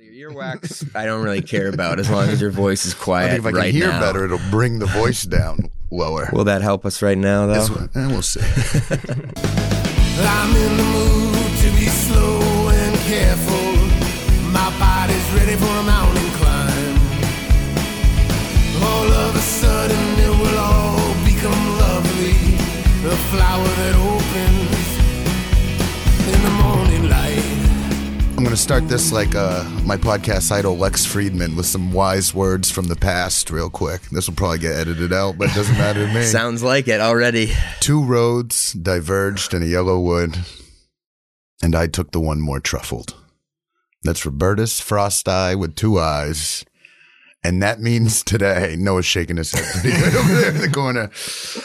[0.00, 3.28] Your earwax, I don't really care about as long as your voice is I quiet
[3.30, 4.00] think if I can right hear now.
[4.00, 6.30] better, it'll bring the voice down lower.
[6.32, 7.54] Will that help us right now, though?
[7.54, 8.40] This one- eh, we'll see.
[28.60, 32.94] start this like uh, my podcast idol Lex Fridman with some wise words from the
[32.94, 34.02] past, real quick.
[34.12, 36.22] This will probably get edited out, but it doesn't matter to me.
[36.26, 37.52] Sounds like it already.
[37.80, 40.36] Two roads diverged in a yellow wood,
[41.62, 43.14] and I took the one more truffled.
[44.02, 46.64] That's Robertus Frost Eye with two eyes.
[47.42, 51.10] And that means today, Noah's shaking his head over there in the corner.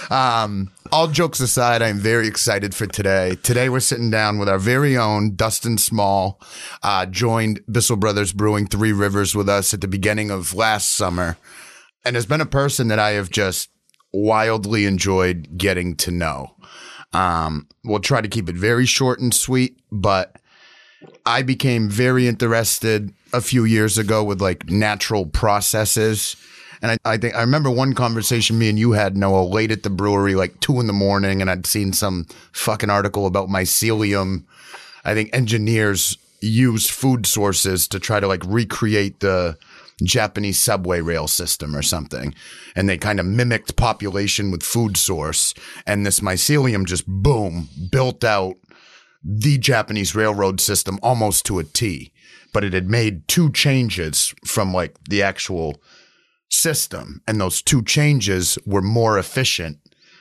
[0.09, 3.35] Um, all jokes aside, I'm very excited for today.
[3.43, 6.39] Today, we're sitting down with our very own Dustin Small,
[6.83, 11.37] uh, joined Bissell Brothers Brewing Three Rivers with us at the beginning of last summer,
[12.05, 13.69] and has been a person that I have just
[14.13, 16.55] wildly enjoyed getting to know.
[17.11, 20.37] Um, we'll try to keep it very short and sweet, but
[21.25, 26.35] I became very interested a few years ago with like natural processes.
[26.81, 29.83] And I, I think I remember one conversation me and you had, Noah, late at
[29.83, 34.43] the brewery, like two in the morning, and I'd seen some fucking article about mycelium.
[35.03, 39.57] I think engineers use food sources to try to like recreate the
[40.03, 42.35] Japanese subway rail system or something.
[42.75, 45.53] And they kind of mimicked population with food source.
[45.85, 48.55] And this mycelium just boom, built out
[49.23, 52.11] the Japanese railroad system almost to a T,
[52.55, 55.75] but it had made two changes from like the actual
[56.47, 57.21] system.
[57.27, 59.77] And those two changes were more efficient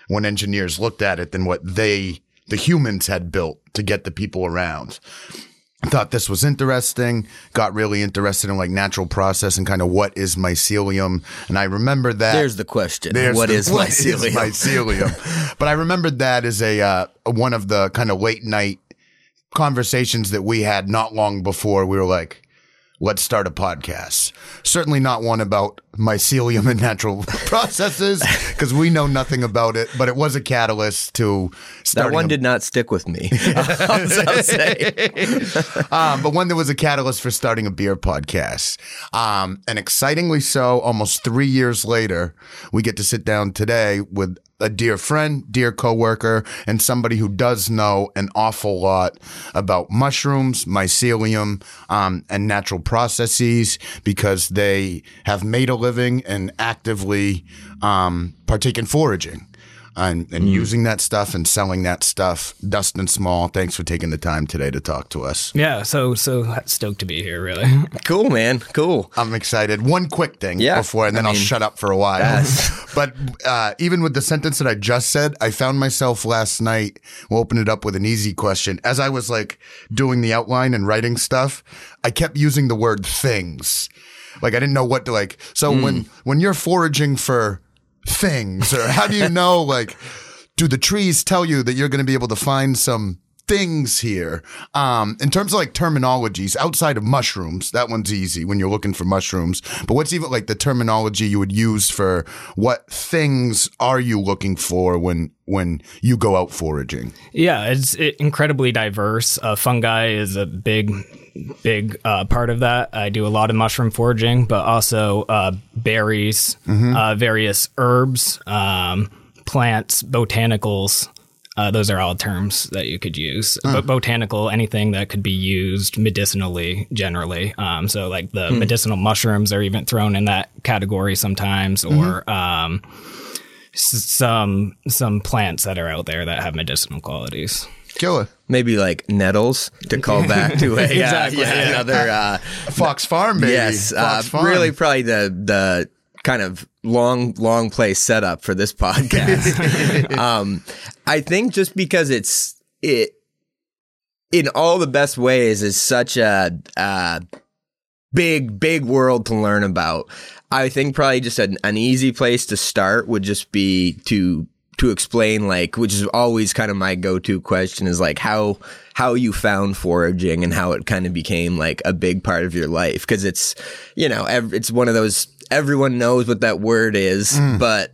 [0.08, 4.10] when engineers looked at it than what they, the humans had built to get the
[4.10, 4.98] people around.
[5.84, 9.90] I thought this was interesting, got really interested in like natural process and kind of
[9.90, 11.22] what is mycelium.
[11.46, 12.32] And I remember that.
[12.32, 13.12] There's the question.
[13.12, 14.30] There's what the- is what is mycelium?
[14.32, 15.58] mycelium?
[15.58, 18.80] but I remembered that as a uh, one of the kind of late night
[19.54, 21.86] conversations that we had not long before.
[21.86, 22.42] We were like,
[23.00, 24.32] let's start a podcast.
[24.62, 30.08] Certainly not one about mycelium and natural processes because we know nothing about it, but
[30.08, 31.50] it was a catalyst to
[31.94, 33.30] that one a- did not stick with me.
[35.90, 38.78] Um, but one that was a catalyst for starting a beer podcast.
[39.14, 42.34] Um, and excitingly so, almost three years later,
[42.72, 47.28] we get to sit down today with a dear friend, dear coworker, and somebody who
[47.28, 49.18] does know an awful lot
[49.54, 57.44] about mushrooms, mycelium, um, and natural processes because they have made a living and actively
[57.82, 59.46] um, partake in foraging
[59.96, 62.52] and, and using that stuff and selling that stuff.
[62.68, 65.52] Dustin Small, thanks for taking the time today to talk to us.
[65.54, 67.64] Yeah, so so stoked to be here, really.
[68.04, 68.58] cool, man.
[68.72, 69.12] Cool.
[69.16, 69.82] I'm excited.
[69.82, 71.96] One quick thing Yeah, before, and then I I will mean, shut up for a
[71.96, 72.18] while.
[72.18, 72.48] yes.
[72.94, 73.14] but
[73.46, 76.98] uh, even with the sentence that I just said, I found myself last night.
[77.30, 78.80] We'll open it up with an easy question.
[78.82, 79.60] As I was like
[79.92, 81.62] doing the outline and writing stuff,
[82.02, 83.88] I kept using the word things.
[84.42, 85.38] Like I didn't know what to like.
[85.54, 85.82] So Hmm.
[85.82, 87.60] when when you're foraging for
[88.06, 89.96] things, or how do you know like
[90.56, 94.00] do the trees tell you that you're going to be able to find some things
[94.00, 94.42] here
[94.74, 98.94] um in terms of like terminologies outside of mushrooms that one's easy when you're looking
[98.94, 102.24] for mushrooms but what's even like the terminology you would use for
[102.56, 108.16] what things are you looking for when when you go out foraging yeah, it's it,
[108.16, 109.38] incredibly diverse.
[109.42, 110.92] Uh, fungi is a big,
[111.62, 112.90] big uh, part of that.
[112.92, 119.10] I do a lot of mushroom foraging, but also uh, berries, uh, various herbs, um,
[119.46, 121.08] plants, botanicals.
[121.56, 123.58] Uh, those are all terms that you could use.
[123.62, 127.54] But botanical, anything that could be used medicinally, generally.
[127.56, 132.82] Um, so, like the medicinal mushrooms are even thrown in that category sometimes, or um,
[133.72, 137.68] s- some some plants that are out there that have medicinal qualities.
[137.94, 141.68] killer Maybe like nettles to call back to a uh, Exactly, yeah, yeah.
[141.70, 142.38] another uh,
[142.72, 145.88] fox farm baby yes, uh, farm really probably the the
[146.24, 150.18] kind of long long play setup for this podcast.
[150.18, 150.64] um,
[151.06, 153.10] I think just because it's it
[154.32, 157.20] in all the best ways is such a uh,
[158.12, 160.10] big big world to learn about.
[160.50, 164.46] I think probably just an, an easy place to start would just be to
[164.78, 168.58] to explain like which is always kind of my go-to question is like how
[168.94, 172.54] how you found foraging and how it kind of became like a big part of
[172.54, 173.54] your life because it's
[173.94, 177.92] you know ev- it's one of those everyone knows what that word is but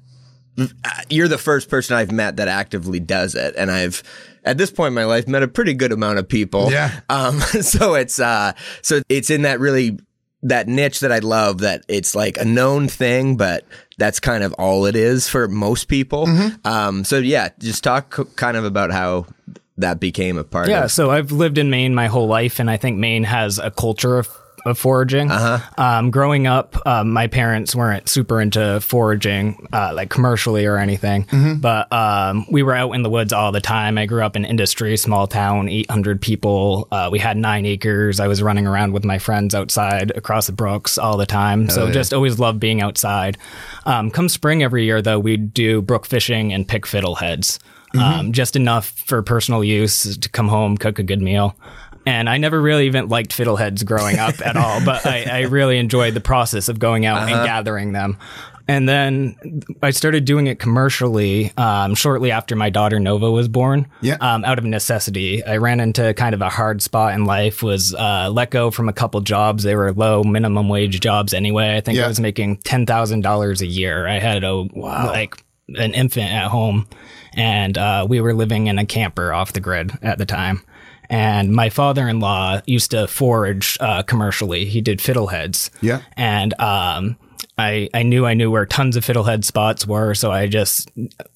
[0.58, 0.64] uh,
[1.08, 4.02] you're the first person I've met that actively does it and I've
[4.44, 7.00] at this point in my life met a pretty good amount of people Yeah.
[7.08, 8.52] um so it's uh
[8.82, 9.99] so it's in that really
[10.43, 13.67] that niche that I love that it's like a known thing, but
[13.99, 16.26] that's kind of all it is for most people.
[16.26, 16.67] Mm-hmm.
[16.67, 19.26] Um, so yeah, just talk c- kind of about how
[19.76, 22.70] that became a part Yeah, of so I've lived in Maine my whole life, and
[22.70, 24.31] I think Maine has a culture of,
[24.67, 25.31] of foraging.
[25.31, 25.59] Uh-huh.
[25.79, 31.27] Um, growing up, um, my parents weren't super into foraging, uh, like commercially or anything,
[31.61, 33.99] but um, we were out in the woods all the time.
[33.99, 36.89] I grew up in Industry, small town, 800 people.
[36.91, 38.21] Uh, we had nine acres.
[38.21, 41.69] I was running around with my friends outside across the brooks all the time.
[41.69, 43.39] So just always loved being outside.
[43.87, 47.59] Um, come spring every year, though, we'd do brook fishing and pick fiddleheads
[47.99, 51.56] um, just enough for personal use to come home, cook a good meal.
[52.06, 55.79] And I never really even liked fiddleheads growing up at all, but I, I really
[55.79, 58.17] enjoyed the process of going out and gathering them.
[58.67, 63.88] And then I started doing it commercially um, shortly after my daughter Nova was born.
[64.00, 64.17] Yeah.
[64.20, 67.64] Um, out of necessity, I ran into kind of a hard spot in life.
[67.64, 69.64] Was uh, let go from a couple jobs.
[69.64, 71.76] They were low minimum wage jobs anyway.
[71.76, 72.05] I think Yeah.
[72.05, 74.06] I was making ten thousand dollars a year.
[74.06, 75.35] I had a like
[75.76, 76.87] an infant at home,
[77.35, 80.62] and uh, we were living in a camper off the grid at the time.
[81.11, 84.65] And my father-in-law used to forage uh, commercially.
[84.65, 85.69] He did fiddleheads.
[85.83, 86.03] Yeah.
[86.17, 87.17] And um,
[87.59, 90.91] I I knew I knew where tons of fiddlehead spots were, so I just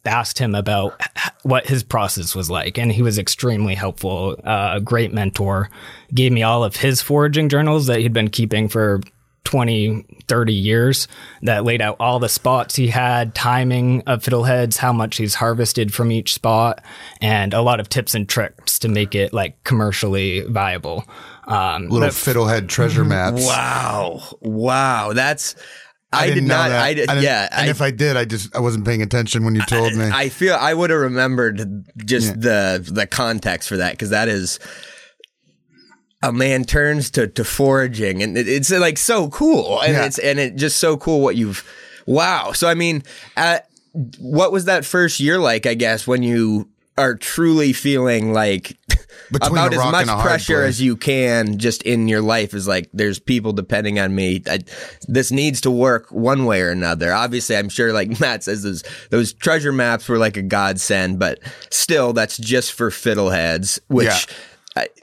[0.04, 1.00] asked him about
[1.42, 4.36] what his process was like, and he was extremely helpful.
[4.44, 5.70] Uh, a great mentor.
[6.14, 9.00] Gave me all of his foraging journals that he'd been keeping for
[9.44, 11.06] 20, 30 years
[11.42, 15.92] that laid out all the spots he had, timing of fiddleheads, how much he's harvested
[15.94, 16.82] from each spot,
[17.20, 21.04] and a lot of tips and tricks to make it like commercially viable.
[21.46, 23.46] Um, Little but- fiddlehead treasure maps.
[23.46, 24.22] Wow.
[24.40, 25.12] Wow.
[25.12, 25.54] That's,
[26.10, 26.72] I, did didn't that.
[26.72, 27.48] I did, didn't- yeah.
[27.50, 30.04] And I, if I did, I just I wasn't paying attention when you told me.
[30.12, 34.58] I feel I would have remembered just the the context for that because that is
[36.28, 40.04] a man turns to to foraging and it, it's like so cool and Yeah.
[40.06, 41.62] it's and it just so cool what you've
[42.06, 42.52] wow.
[42.52, 43.02] So I mean,
[43.36, 43.58] uh,
[44.18, 45.66] what was that first year like?
[45.66, 46.68] I guess when you
[46.98, 48.76] are truly feeling like.
[49.32, 50.68] About as much and a hard pressure place.
[50.68, 54.60] as you can just in your life is like there's people depending on me I,
[55.08, 58.84] this needs to work one way or another obviously i'm sure like matt says those
[59.10, 61.38] those treasure maps were like a godsend but
[61.70, 64.34] still that's just for fiddleheads which Yeah.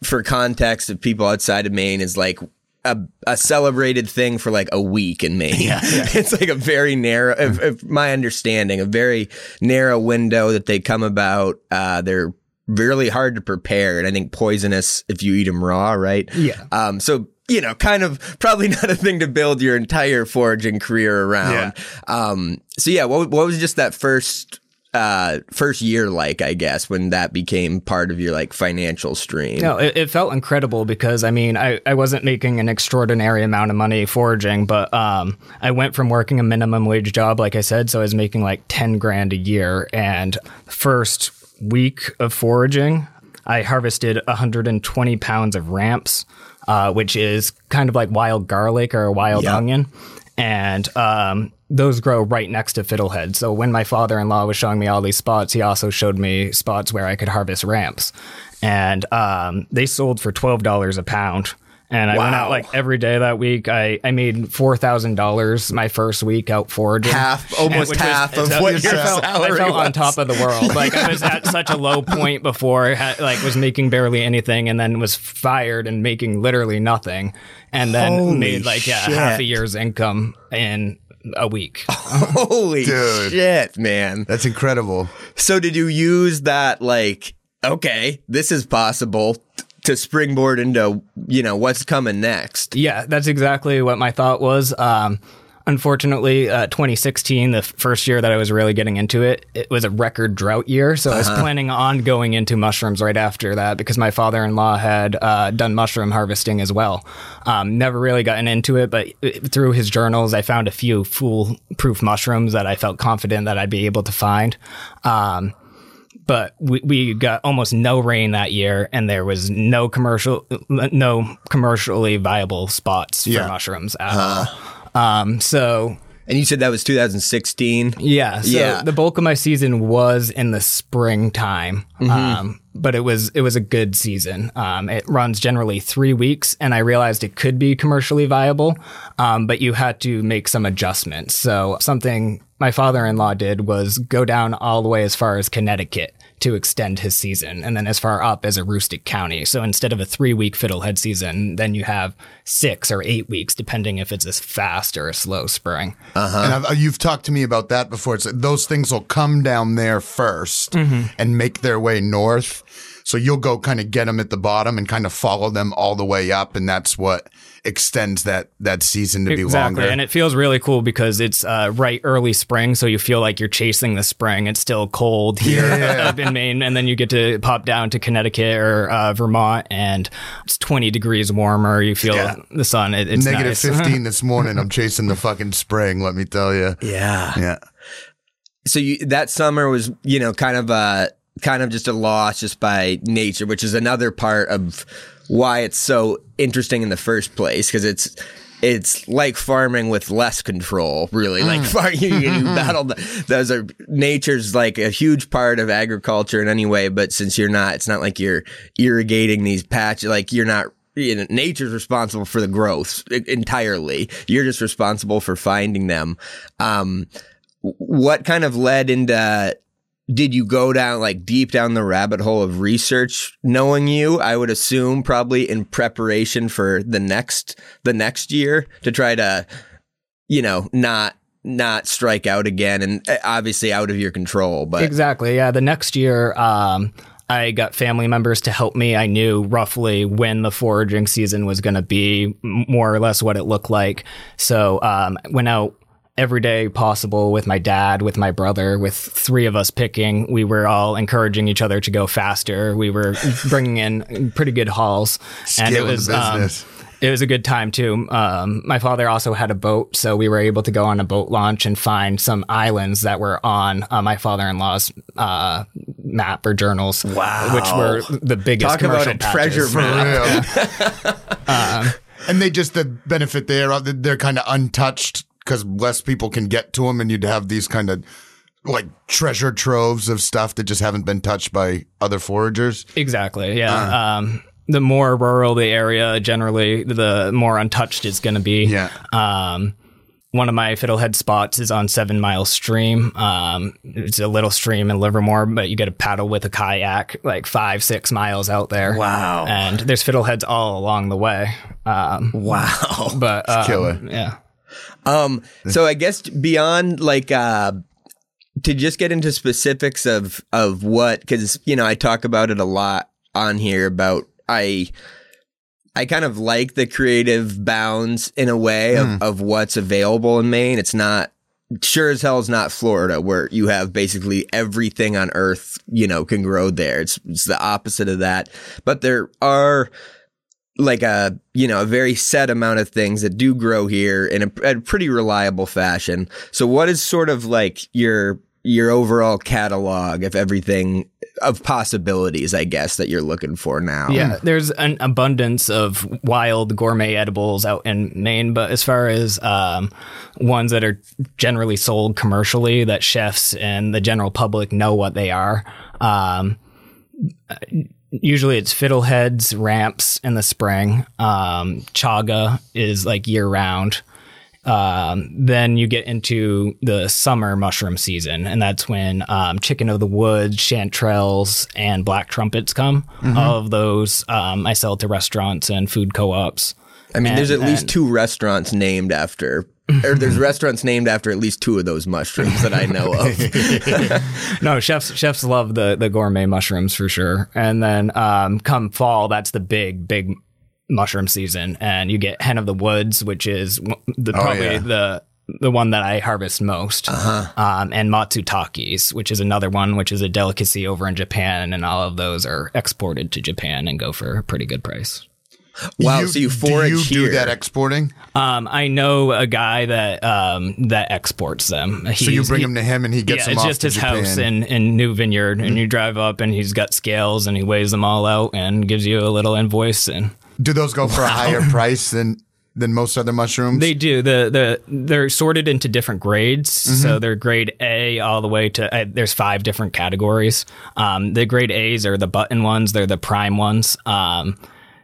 [0.03, 2.39] For context of people outside of maine is like
[2.83, 2.97] a,
[3.27, 5.53] a celebrated thing for like a week in Maine.
[5.59, 9.29] it's like a very narrow, if, if my understanding, a very
[9.62, 11.59] narrow window that they come about.
[11.69, 12.33] Uh, they're
[12.68, 16.29] really hard to prepare, and I think poisonous if you eat them raw, right?
[16.33, 16.63] Yeah.
[16.71, 17.00] Um.
[17.00, 21.25] So you know, kind of probably not a thing to build your entire foraging career
[21.25, 21.74] around.
[22.07, 22.62] Um.
[22.79, 24.60] So yeah, what what was just that first
[24.93, 29.59] uh first year like i guess when that became part of your like financial stream
[29.59, 33.71] No, it, it felt incredible because I mean, I, I wasn't making an extraordinary amount
[33.71, 37.61] of money foraging, but um, I went from working a minimum wage job, like I
[37.61, 39.88] said, so I was making like 10 grand a year.
[39.93, 43.07] And first week of foraging,
[43.45, 46.25] I harvested 120 pounds of ramps,
[46.67, 49.55] uh, which is kind of like wild garlic or a wild Yeah.
[49.55, 49.88] onion.
[50.38, 53.35] And um, those grow right next to fiddlehead.
[53.35, 56.18] So when my father in law was showing me all these spots, he also showed
[56.19, 58.12] me spots where I could harvest ramps.
[58.62, 61.53] And um, they sold for $12 a pound.
[61.89, 63.68] And I went out like every day that week.
[63.68, 67.12] I, I made four thousand dollars my first week out foraging.
[67.12, 70.29] Half- almost which was- of what I your felt, I salary felt on top of
[70.29, 70.74] the world.
[70.74, 74.69] Like I was at such a low point before, had, like was making barely anything,
[74.69, 77.34] and then was fired and making literally nothing,
[77.74, 80.98] and then Holy made like yeah half a year's income in
[81.35, 81.83] a week.
[81.89, 83.31] holy Dude.
[83.31, 85.09] shit man That's incredible.
[85.35, 89.37] So did you use that like okay, this is possible
[89.83, 92.75] to springboard into, you know, what's coming next?
[92.75, 94.73] Yeah, that's exactly what my thought was.
[94.77, 95.19] Um,
[95.68, 99.84] unfortunately, uh, 2016, the first year that I was really getting into it, it was
[99.84, 100.96] a record drought year.
[100.96, 104.56] So I was planning on going into mushrooms right after that because my father in
[104.56, 107.06] law had uh, done mushroom harvesting as well.
[107.46, 111.03] Um, never really gotten into it, but uh, through his journals, I found a few
[111.03, 114.56] foolproof mushrooms that I felt confident that I'd be able to find.
[115.03, 115.53] Um,
[116.27, 121.36] but we, we got almost no rain that year and there was no commercial no
[121.50, 123.48] commercially viable spots for Yeah.
[123.48, 124.46] mushrooms at all
[124.95, 127.95] um so And you said that was 2016.
[128.00, 128.81] yeah so Yeah.
[128.83, 133.55] the bulk of my season was in the springtime um but it was it was
[133.55, 137.75] a good season um it runs generally three weeks and i realized it could be
[137.75, 138.77] commercially viable
[139.19, 144.24] um but you had to make some adjustments so something my father-in-law did was go
[144.24, 148.00] down all the way as far as connecticut to extend his season, and then as
[148.00, 149.45] far up as Aroostook County.
[149.45, 153.55] So instead of a three week fiddlehead season, then you have six or eight weeks,
[153.55, 155.95] depending if it's a fast or a slow spring.
[156.15, 156.41] Uh-huh.
[156.43, 158.15] And I've, uh, you've talked to me about that before.
[158.15, 161.01] It's those things will come down there 1st mm-hmm.
[161.17, 162.63] and make their way north.
[163.12, 165.74] So you'll go kind of get them at the bottom and kind of follow them
[165.75, 167.27] all the way up, and that's what
[167.65, 169.91] extends that that season to be Exactly, longer.
[169.91, 173.38] and it feels really cool because it's uh, right early spring, so you feel like
[173.38, 174.48] you're chasing the spring.
[174.48, 176.08] It's still cold here Yeah.
[176.08, 179.68] up in Maine, and then you get to pop down to Connecticut or uh, Vermont,
[179.70, 180.10] and
[180.46, 181.82] it's 20 degrees warmer.
[181.82, 182.36] You feel Yeah.
[182.50, 182.94] the sun.
[182.94, 183.62] It, it's Negative nice.
[183.84, 184.58] 15 this morning.
[184.58, 186.77] I'm chasing the fucking spring, let me tell you.
[186.82, 187.34] Yeah.
[187.38, 187.58] Yeah.
[188.65, 191.10] so you, that summer was you know kind of a
[191.41, 194.86] kind of just a loss just by nature which is another part of
[195.27, 198.15] why it's so interesting in the first place because it's
[198.62, 203.65] it's like farming with less control really like far you, you battle the, those are
[203.88, 207.88] nature's like a huge part of agriculture in any way but since you're not it's
[207.88, 208.43] not like you're
[208.77, 214.10] irrigating these patches like you're not you know, nature's responsible for the growth entirely.
[214.27, 216.17] You're just responsible for finding them.
[216.60, 217.07] Um,
[217.62, 219.57] what kind of led into
[220.13, 224.36] did you go down like deep down the rabbit hole of research knowing you i
[224.36, 229.46] would assume probably in preparation for the next the next year to try to
[230.27, 234.84] you know not not strike out again and uh, obviously out of your control but
[234.84, 235.36] Exactly.
[235.36, 235.51] Yeah.
[235.51, 236.94] The next year, um,
[237.30, 238.96] I got family members to help me.
[238.96, 243.38] I knew roughly when the foraging season was going to be, more or less what
[243.38, 244.03] it looked like.
[244.38, 245.80] So um, went out
[246.18, 250.32] every day possible with my dad, with my brother, with three of us picking.
[250.32, 252.75] We were all encouraging each other to go faster.
[252.75, 253.15] We were
[253.50, 255.20] bringing in pretty good hauls,
[255.60, 256.50] and it Scaling was um,
[257.01, 258.08] it was a good time too.
[258.10, 261.03] Um, my father also had a boat, so we were able to go on a
[261.03, 265.63] boat launch and find some islands that were on uh, my father-in-law's uh,
[266.03, 267.03] map or journals.
[267.03, 267.56] Wow.
[267.56, 269.72] which were the biggest talk about commercial a patches.
[269.72, 270.46] treasure map
[271.48, 271.94] Real.
[272.27, 276.48] and they just the benefit there, uh, they're kind of untouched because less people can
[276.48, 278.03] get to them, and you'd have these kind of
[278.63, 282.86] like treasure troves of stuff that just haven't been touched by other foragers.
[282.95, 283.57] Exactly.
[283.57, 284.17] Yeah.
[284.17, 288.65] Um, the more rural the area, generally, the more untouched it's going to be.
[288.65, 288.89] Yeah.
[289.12, 289.75] Um,
[290.31, 293.13] one of my fiddlehead spots is on Seven Mile Stream.
[293.17, 297.17] Um, it's a little stream in Livermore, but you get to paddle with a kayak
[297.24, 298.95] like five, six miles out there.
[298.98, 299.45] Wow.
[299.45, 301.53] And there's fiddleheads all along the way.
[301.86, 304.00] Um, wow but um, killer.
[304.03, 304.38] Yeah.
[305.05, 307.74] Um, so I guess beyond like uh
[308.63, 312.60] to just get into specifics of of what cuz you know I talk about it
[312.60, 314.89] a lot on here about I
[315.96, 320.50] I kind of like the creative bounds in a way of, of what's available in
[320.50, 320.79] Maine.
[320.79, 321.31] It's not
[321.81, 326.25] sure as hell is not Florida where you have basically everything on earth, you know,
[326.25, 327.01] can grow there.
[327.01, 328.50] It's it's the opposite of that.
[328.86, 329.89] But there are
[330.77, 334.43] like a you know a very set amount of things that do grow here in
[334.43, 336.29] a, a pretty reliable fashion.
[336.51, 341.09] So what is sort of like your your overall catalog of everything
[341.41, 344.09] of possibilities, I guess, that you're looking for now?
[344.09, 349.41] Yeah, there's an abundance of wild gourmet edibles out in Maine, but as far as
[349.41, 349.89] um,
[350.39, 351.01] ones that are
[351.37, 355.63] generally sold commercially, that chefs and the general public know what they are,
[355.99, 356.57] um,
[358.12, 361.06] usually it's fiddleheads, ramps in the spring.
[361.20, 364.01] Um, chaga is like year round.
[364.63, 370.00] Um, then you get into the summer mushroom season, and that's when um, chicken of
[370.00, 373.08] the woods, chanterelles, and black trumpets come.
[373.24, 376.75] All of those um, I sell to restaurants and food co-ops.
[377.15, 379.65] I mean, there's at And- least two restaurants named after,
[380.05, 384.62] or there's restaurants named after at least two of those mushrooms that I know of.
[384.62, 389.27] no chefs chefs love the the gourmet mushrooms for sure and then um come fall
[389.27, 390.33] that's the big big
[390.89, 393.79] mushroom season and you get hen of the woods which is
[394.17, 394.79] the, probably yeah.
[394.79, 395.24] the
[395.60, 397.51] the one that I harvest most, uh-huh.
[397.62, 401.83] um, and matsutakis, which is another one, which is a delicacy over in Japan, and
[401.83, 405.27] all of those are exported to Japan and go for a pretty good price.
[406.00, 408.13] Wow, so you forage do you do that exporting?
[408.35, 412.07] Um, I know a guy that um, that exports them.
[412.15, 413.88] So you bring them to him and he gets yeah, them it's off just to
[413.88, 414.15] his Japan.
[414.17, 417.63] house in, in New Vineyard, and you drive up, and he's got scales, and he
[417.63, 421.21] weighs them all out, and gives you a little invoice, and Do those go for
[421.23, 422.38] a higher price than
[422.73, 423.79] than most other mushrooms?
[423.81, 426.95] they do the the they're sorted into different grades, Mm-hmm.
[427.01, 430.65] so they're grade A all the way to uh, there's five different categories.
[430.95, 433.97] Um, the grade A's are the button ones, they're the prime ones.
[434.05, 434.57] Um,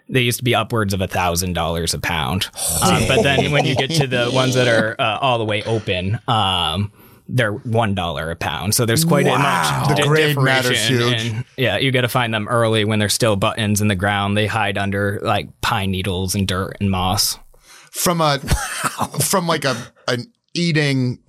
[0.09, 2.47] they used to be upwards of a thousand dollars a pound,
[2.83, 5.63] um, but then when you get to the ones that are uh, all the way
[5.63, 6.91] open, um,
[7.27, 8.73] they're one dollar a pound.
[8.73, 11.25] So there's quite a much The di- grade matters huge.
[11.25, 14.37] in- yeah, you got to find them early when they're still buttons in the ground.
[14.37, 17.37] They hide under like pine needles and dirt and moss.
[17.91, 18.39] from a
[19.19, 19.75] from like a
[20.07, 21.19] an eating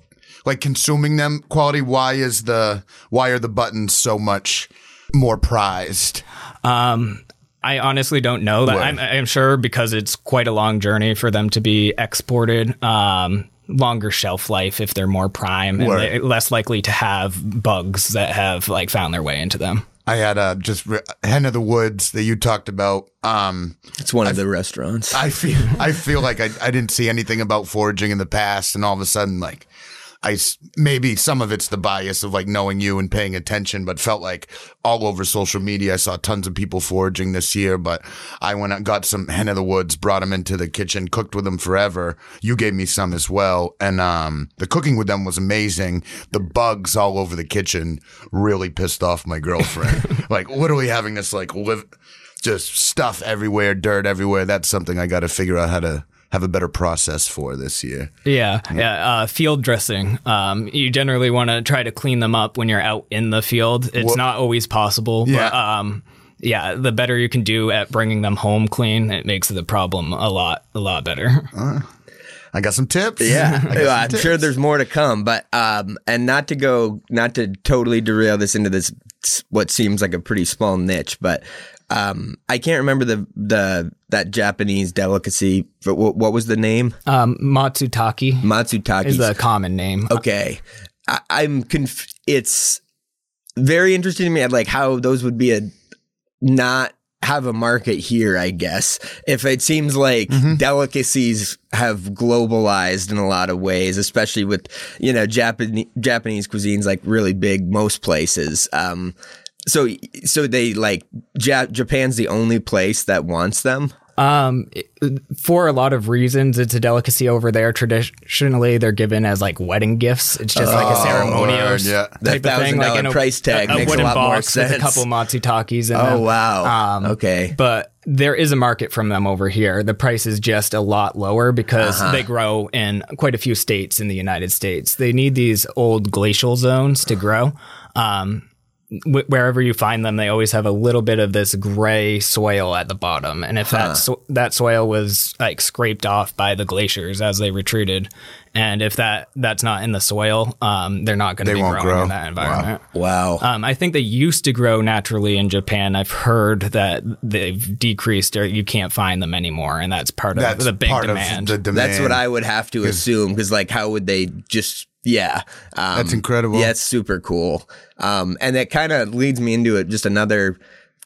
[0.47, 4.69] like consuming them quality why is the why are the buttons so much
[5.15, 6.23] more prized
[6.65, 7.25] Um,
[7.63, 8.79] I honestly don't know that.
[8.79, 12.81] I'm, I'm sure because it's quite a long journey for them to be exported.
[12.83, 16.01] Um, longer shelf life if they're more prime and Word.
[16.01, 19.87] they're less likely to have bugs that have like found their way into them.
[20.07, 24.15] i had a just re- hen of the woods that you talked about um It's
[24.15, 25.13] one of the restaurants.
[25.13, 28.75] i feel i feel like I, I didn't see anything about foraging in the past
[28.75, 29.67] and all of a sudden like
[30.23, 30.37] I
[30.77, 34.21] maybe some of it's the bias of like knowing you and paying attention, but felt
[34.21, 34.51] like
[34.85, 37.79] all over social media I saw tons of people foraging this year.
[37.79, 38.03] But
[38.41, 41.37] I went and got some hen of the woods, brought them into the kitchen, cooked
[41.37, 42.17] with them forever.
[42.43, 46.03] You gave me some as well, and um, the cooking with them was amazing.
[46.33, 48.01] The bugs all over the kitchen
[48.33, 50.27] really pissed off my girlfriend.
[50.31, 51.85] like literally having this like live,
[52.43, 54.45] just stuff everywhere, dirt everywhere.
[54.45, 57.83] That's something I got to figure out how to have a better process for this
[57.83, 58.11] year.
[58.25, 59.11] Yeah, yeah.
[59.21, 60.19] Uh, field dressing.
[60.27, 63.41] Um, you generally want to try to clean them up when you're out in the
[63.43, 63.87] field.
[63.95, 65.79] It's Wha- not always possible, but Yeah.
[65.79, 66.03] um,
[66.41, 70.13] yeah, the better you can do at bringing them home clean, it makes the problem
[70.13, 71.49] a lot, a lot better.
[72.55, 73.21] I got some tips.
[73.23, 74.23] Yeah, I got Well, some I'm tips.
[74.23, 78.39] sure there's more to come, but um, and not to go, not to totally derail
[78.39, 78.93] this into this
[79.51, 81.43] what seems like a pretty small niche, but
[81.91, 85.67] um, I can't remember the the that Japanese delicacy.
[85.85, 86.95] But what, what was the name?
[87.07, 89.07] Um, Matsutake Matsutake.
[89.07, 90.07] is the common name.
[90.11, 90.61] Okay,
[91.07, 92.81] I, I'm conf- It's
[93.57, 95.61] very interesting to me, like how those would be a
[96.41, 96.93] not
[97.23, 98.39] have a market here.
[98.39, 104.45] I guess if it seems like delicacies have globalized in a lot of ways, especially
[104.45, 104.67] with
[105.01, 108.69] you know Japanese Japanese cuisines like really big most places.
[108.73, 109.15] Um,
[109.67, 109.89] so
[110.25, 111.05] so they like
[111.41, 113.93] ja- Japan's the only place that wants them.
[114.17, 114.69] Um,
[115.37, 117.73] for a lot of reasons, it's a delicacy over there.
[117.73, 120.41] Traditionally, they're given as like wedding gifts.
[120.41, 122.09] It's just like a ceremonial word, yeah.
[122.23, 124.35] That type of thing, like in a, price tag a, a makes a lot more
[124.35, 126.21] box with a couple matsutakis in Oh them.
[126.23, 126.97] wow!
[126.97, 129.85] Um, okay, But there is a market from them over here.
[129.85, 132.11] The price is just a lot lower because Uh-huh.
[132.11, 134.97] they grow in quite a few states in the United States.
[134.97, 137.53] They need these old glacial zones to grow.
[137.95, 138.48] Um,
[139.05, 142.89] wherever you find them, they always have a little bit of this gray soil at
[142.89, 143.45] the bottom.
[143.45, 147.51] And if that so- that soil was like scraped off by the glaciers as they
[147.51, 148.09] retreated,
[148.55, 151.63] and if that that's not in the soil, um, they're not going to They be
[151.63, 152.03] won't growing grow.
[152.05, 152.83] in that environment.
[152.95, 153.39] wow.
[153.43, 155.95] Um, I think they used to grow naturally in Japan.
[155.95, 160.43] I've heard that they've decreased or you can't find them anymore, and that's part of
[160.43, 161.51] That's the big part demand.
[161.51, 161.91] of the demand.
[161.93, 164.88] That's what I would have to assume because, like, how would they just?
[165.05, 165.43] Yeah,
[165.77, 166.61] um, That's incredible.
[166.61, 167.69] Yeah, it's super cool.
[167.99, 169.89] Um, and that kind of leads me into it.
[169.89, 170.59] Just another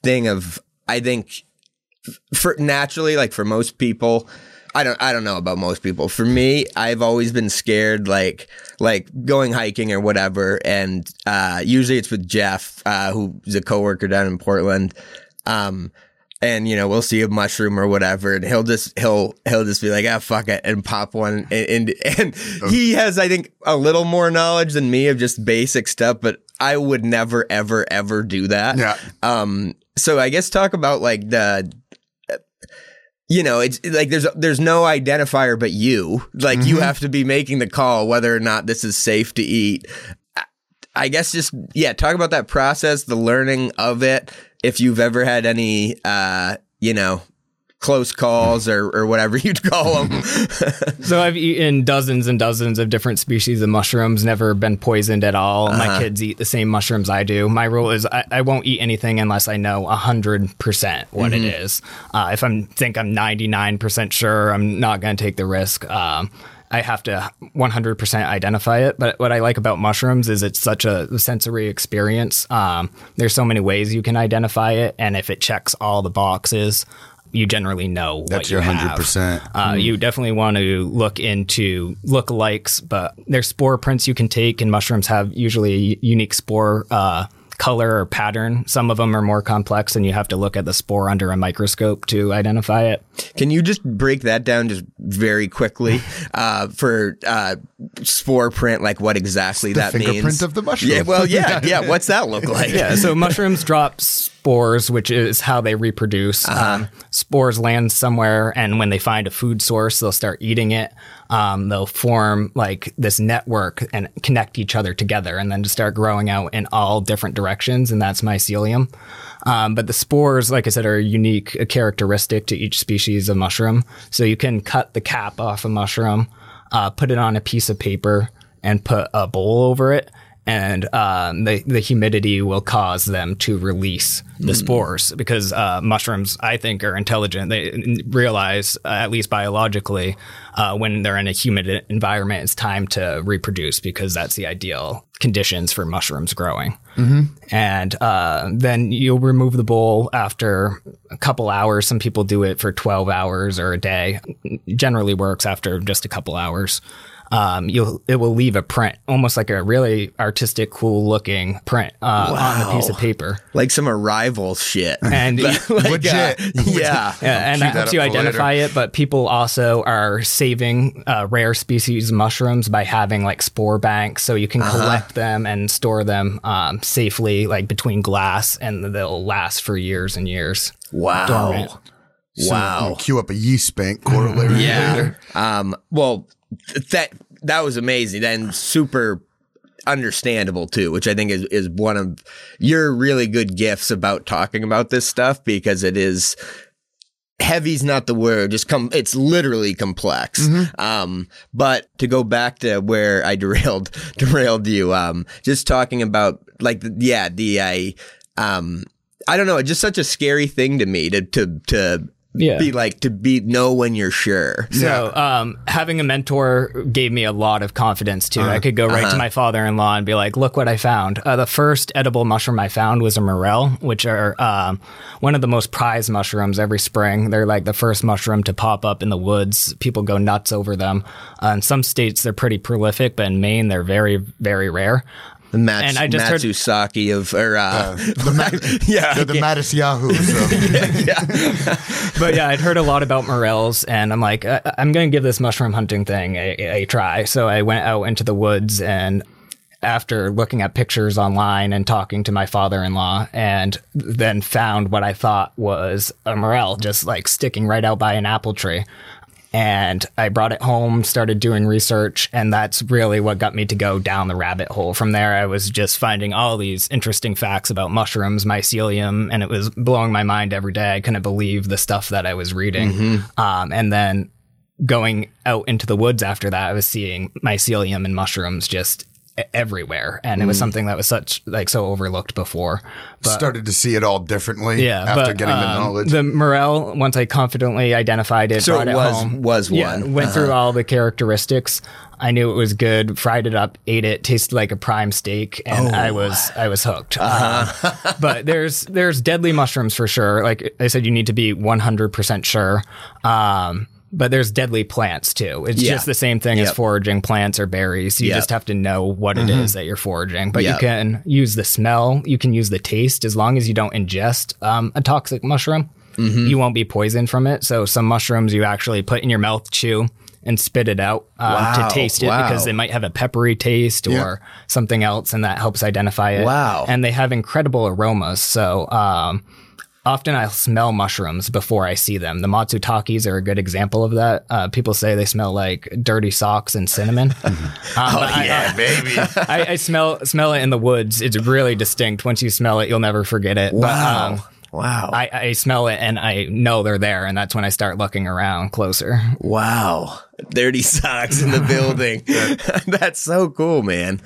[0.02, 1.44] thing of I think
[2.34, 4.28] for naturally, like for most people.
[4.74, 6.08] I don't I don't know about most people.
[6.08, 8.48] For me, I've always been scared like
[8.80, 14.08] like going hiking or whatever and uh usually it's with Jeff uh who's a coworker
[14.08, 14.94] down in Portland.
[15.44, 15.92] Um
[16.42, 19.80] and you know we'll see a mushroom or whatever and he'll just he'll he'll just
[19.80, 22.34] be like ah fuck it and pop one and and, and
[22.70, 26.42] he has i think a little more knowledge than me of just basic stuff but
[26.60, 28.96] i would never ever ever do that Yeah.
[29.22, 31.70] um so i guess talk about like the
[33.28, 37.24] you know it's like there's there's no identifier but you like you have to be
[37.24, 39.86] making the call whether or not this is safe to eat
[40.94, 44.30] I guess just yeah, talk about that process, the learning of it.
[44.62, 47.22] If you've ever had any, uh, you know,
[47.80, 50.22] close calls or or whatever you'd call them.
[51.02, 55.34] so I've eaten dozens and dozens of different species of mushrooms, never been poisoned at
[55.34, 55.68] all.
[55.68, 55.78] Uh-huh.
[55.78, 57.48] My kids eat the same mushrooms I do.
[57.48, 61.44] My rule is I, I won't eat anything unless I know hundred percent what Mm-hmm.
[61.44, 61.82] it is.
[62.14, 65.46] Uh, if I'm think I'm ninety nine percent sure, I'm not going to take the
[65.46, 65.84] risk.
[65.90, 66.30] Um,
[66.72, 68.98] I have to 100% identify it.
[68.98, 72.50] But what I like about mushrooms is it's such a sensory experience.
[72.50, 76.10] Um, there's so many ways you can identify it, and if it checks all the
[76.10, 76.86] boxes,
[77.30, 79.50] you generally know what That's you your 100%.
[79.54, 84.60] Uh, You definitely want to look into lookalikes, but there's spore prints you can take,
[84.60, 87.26] and mushrooms have usually a unique spore uh,
[87.62, 88.64] color or pattern.
[88.66, 91.30] Some of them are more complex, and you have to look at the spore under
[91.30, 93.04] a microscope to identify it.
[93.36, 96.00] Can you just break that down just very quickly
[96.34, 97.54] uh, for uh,
[98.10, 100.42] spore print, like what exactly that fingerprint means?
[100.42, 100.90] of the mushroom.
[100.90, 101.88] Yeah, well, yeah, yeah.
[101.88, 102.70] What's that look like?
[102.70, 106.48] Yeah, so mushrooms drop spores, which is how they reproduce.
[106.48, 110.92] Um, spores land somewhere, and when they find a food source, they'll start eating it.
[111.30, 115.94] Um, they'll form like this network and connect each other together, and then just start
[115.94, 117.90] growing out in all different directions.
[117.90, 118.92] And that's mycelium.
[119.46, 123.36] Um, but the spores, like I said, are unique a characteristic to each species of
[123.36, 123.84] mushroom.
[124.10, 126.28] So you can cut the cap off a mushroom,
[126.72, 128.30] uh, put it on a piece of paper,
[128.62, 130.10] and put a bowl over it.
[130.44, 136.36] And um, the the humidity will cause them to release the spores because uh, mushrooms,
[136.40, 137.48] I think, are intelligent.
[137.48, 140.16] They realize, uh, at least biologically,
[140.54, 145.06] uh, when they're in a humid environment, it's time to reproduce because that's the ideal
[145.22, 146.76] conditions for mushrooms growing.
[147.50, 151.86] And uh, then you'll remove the bowl after a couple hours.
[151.86, 154.20] Some people do it for 12 hours or a day.
[154.68, 156.82] Generally works after just a couple hours.
[157.32, 161.94] Um, you'll it will leave a print, almost like a really artistic, cool looking print
[162.02, 163.38] uh, on the piece of paper.
[163.54, 164.98] like some arrival shit.
[165.02, 166.14] And Like, Legit.
[166.40, 167.14] uh, yeah.
[167.22, 168.74] Yeah, and Keep that helps you up for identify it.
[168.74, 174.34] But people also are saving uh, rare species mushrooms by having like spore banks, so
[174.34, 174.78] you can Uh-huh.
[174.78, 180.16] collect them and store them um, safely, like between glass, and they'll last for years
[180.18, 180.72] and years.
[180.92, 181.26] Wow.
[181.26, 181.70] Dormant.
[182.38, 182.96] Wow.
[182.98, 184.62] Cue up a yeast bank corollary.
[184.62, 185.14] Yeah.
[185.34, 186.32] Um, well, th-
[186.90, 187.12] that
[187.42, 189.22] that was amazing and super
[189.86, 192.22] understandable too, which I think is is one of
[192.58, 196.36] your really good gifts about talking about this stuff because it is
[197.40, 200.46] heavy's not the word just come it's literally complex.
[200.78, 206.40] Um but to go back to where i derailed derailed you um just talking about
[206.60, 207.94] like yeah the i
[208.36, 208.84] um
[209.26, 212.58] i don't know it's just such a scary thing to me to to to Yeah.
[212.58, 217.24] be like to be know when you're sure So, um, having a mentor gave me
[217.24, 218.40] a lot of confidence too.
[218.40, 221.36] I could go right to my father-in-law and be like, "Look what I found." Uh,
[221.36, 224.80] the first edible mushroom I found was a morel, which are um,
[225.20, 227.30] one of the most prized mushrooms every spring.
[227.30, 229.74] They're like the first mushroom to pop up in the woods.
[229.74, 231.04] People go nuts over them.
[231.42, 235.04] Uh, in some states, they're pretty prolific, but in Maine, they're very, very rare.
[235.52, 239.34] The Mats, And I just heard- Matsusaki of or uh, The Ma- yeah They're the
[239.34, 240.12] Mattis Yahoo.
[240.92, 242.20] So.
[242.20, 245.14] but yeah, I'd heard a lot about morels, and I'm like, I- I'm going to
[245.14, 247.24] give this mushroom hunting thing a, a try.
[247.24, 249.22] So I went out into the woods and
[249.82, 255.12] after looking at pictures online and talking to my father-in-law and then found what I
[255.12, 258.84] thought was a morel just like sticking right out by an apple tree.
[259.52, 263.74] And I brought it home, started doing research, and that's really what got me to
[263.74, 264.94] go down the rabbit hole.
[264.94, 269.50] From there, I was just finding all these interesting facts about mushrooms, mycelium, and it
[269.50, 270.94] was blowing my mind every day.
[270.94, 272.90] I couldn't believe the stuff that I was reading.
[273.36, 274.30] Um, and then
[274.86, 279.06] going out into the woods after that, I was seeing mycelium and mushrooms just
[279.54, 282.80] everywhere, and it was something that was such like so overlooked before.
[283.22, 286.10] But Started to see it all differently yeah, after but, getting the um, knowledge.
[286.10, 289.92] The morel, once I confidently identified it, So brought it it was- home, was yeah,
[290.00, 290.12] one.
[290.12, 291.80] Went through all the characteristics.
[292.20, 293.18] I knew it was good.
[293.18, 296.84] Fried it up, ate it, tasted like a prime steak, and I was I was
[296.84, 297.18] hooked.
[297.20, 297.66] Uh,
[298.20, 300.44] but there's there's deadly mushrooms for sure.
[300.44, 302.84] Like I said, you need to be 100 percent sure.
[303.24, 305.64] Um, but there's deadly plants too.
[305.68, 305.92] It's Yeah.
[305.92, 308.20] just the same thing as foraging plants or berries.
[308.20, 308.36] You Yep.
[308.36, 310.52] just have to know what it is that you're foraging.
[310.52, 310.74] But Yep.
[310.82, 313.92] you can use the smell, you can use the taste, as long as you don't
[313.94, 315.88] ingest um, a toxic mushroom.
[316.18, 317.64] You won't be poisoned from it.
[317.64, 320.08] So some mushrooms you actually put in your mouth, chew,
[320.44, 321.88] and spit it out um, Wow.
[321.88, 322.42] to taste it Wow.
[322.48, 326.44] because they might have a peppery taste or something else, and that helps identify it.
[326.44, 326.84] Wow.
[326.86, 328.42] And they have incredible aromas.
[328.42, 329.42] So um,
[330.04, 332.40] often I'll smell mushrooms before I see them.
[332.40, 334.44] The matsutakis are a good example of that.
[334.50, 337.34] Uh, people say they smell like dirty socks and cinnamon.
[337.44, 337.56] um,
[337.96, 339.14] oh yeah, baby.
[339.36, 341.20] I, I smell smell it in the woods.
[341.20, 342.24] It's really distinct.
[342.24, 343.72] Once you smell it, you'll never forget it.
[343.72, 347.54] But, wow um, wow I, I smell it and I know they're there, and that's
[347.54, 349.20] when I start looking around closer.
[349.38, 350.18] Wow.
[350.50, 352.22] Dirty socks in the building.
[352.86, 354.20] That's so cool, man.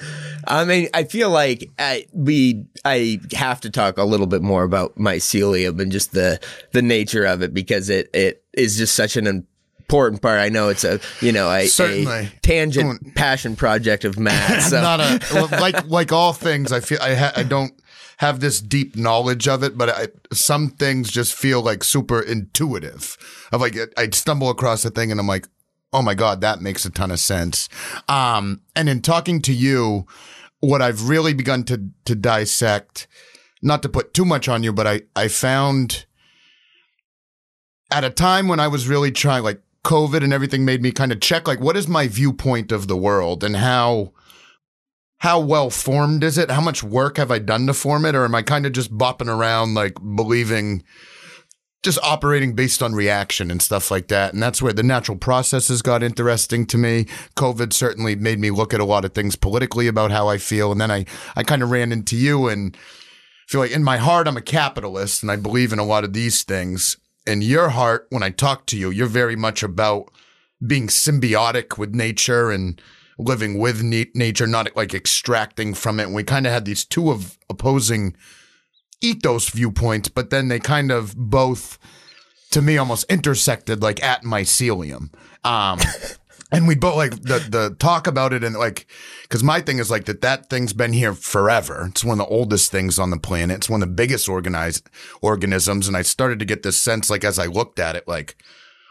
[0.47, 4.63] I mean, I feel like I, we, I have to talk a little bit more
[4.63, 6.41] about mycelium and just the,
[6.73, 10.41] the nature of it because it, it is just such an important part.
[10.41, 14.63] I know it's a, you know, a, a tangent passion project of Matt.
[14.67, 14.81] So.
[14.81, 16.73] not a like like all things.
[16.73, 17.73] I feel I ha, I don't
[18.17, 23.17] have this deep knowledge of it, but I, some things just feel like super intuitive.
[23.53, 25.47] Of like I stumble across a thing and I'm like,
[25.93, 27.69] oh my god, that makes a ton of sense.
[28.09, 30.07] Um, and in talking to you,
[30.61, 33.07] what I've really begun to to dissect,
[33.63, 36.07] not to put too much on you, but I I found
[37.91, 41.13] at a time when I was really trying like COVID and everything made me kind
[41.13, 44.13] of check like what is my viewpoint of the world and how
[45.19, 46.51] how well formed is it?
[46.51, 48.15] How much work have I done to form it?
[48.15, 50.83] Or am I kind of just bopping around like believing,
[51.83, 54.35] just operating based on reaction and stuff like that?
[54.35, 57.07] And that's where the natural processes got interesting to me.
[57.35, 60.71] COVID certainly made me look at a lot of things politically about how I feel.
[60.71, 62.77] And then I, I kind of ran into you and
[63.49, 66.13] feel like in my heart, I'm a capitalist and I believe in a lot of
[66.13, 66.99] these things.
[67.27, 70.13] In your heart, when I talk to you, you're very much about
[70.65, 72.81] being symbiotic with nature and
[73.19, 76.05] living with na- nature, not like extracting from it.
[76.05, 78.15] And we kind of had these two of opposing
[79.01, 81.79] ethos viewpoints, but then they kind of both,
[82.51, 85.11] to me, almost intersected like at mycelium.
[85.45, 85.79] Um,
[86.53, 88.87] and we both like the the talk about it and like
[89.23, 91.87] because my thing is like that that thing's been here forever.
[91.91, 93.57] It's one of the oldest things on the planet.
[93.57, 94.89] It's one of the biggest organized
[95.21, 98.37] organisms, and I started to get this sense like as I looked at it, like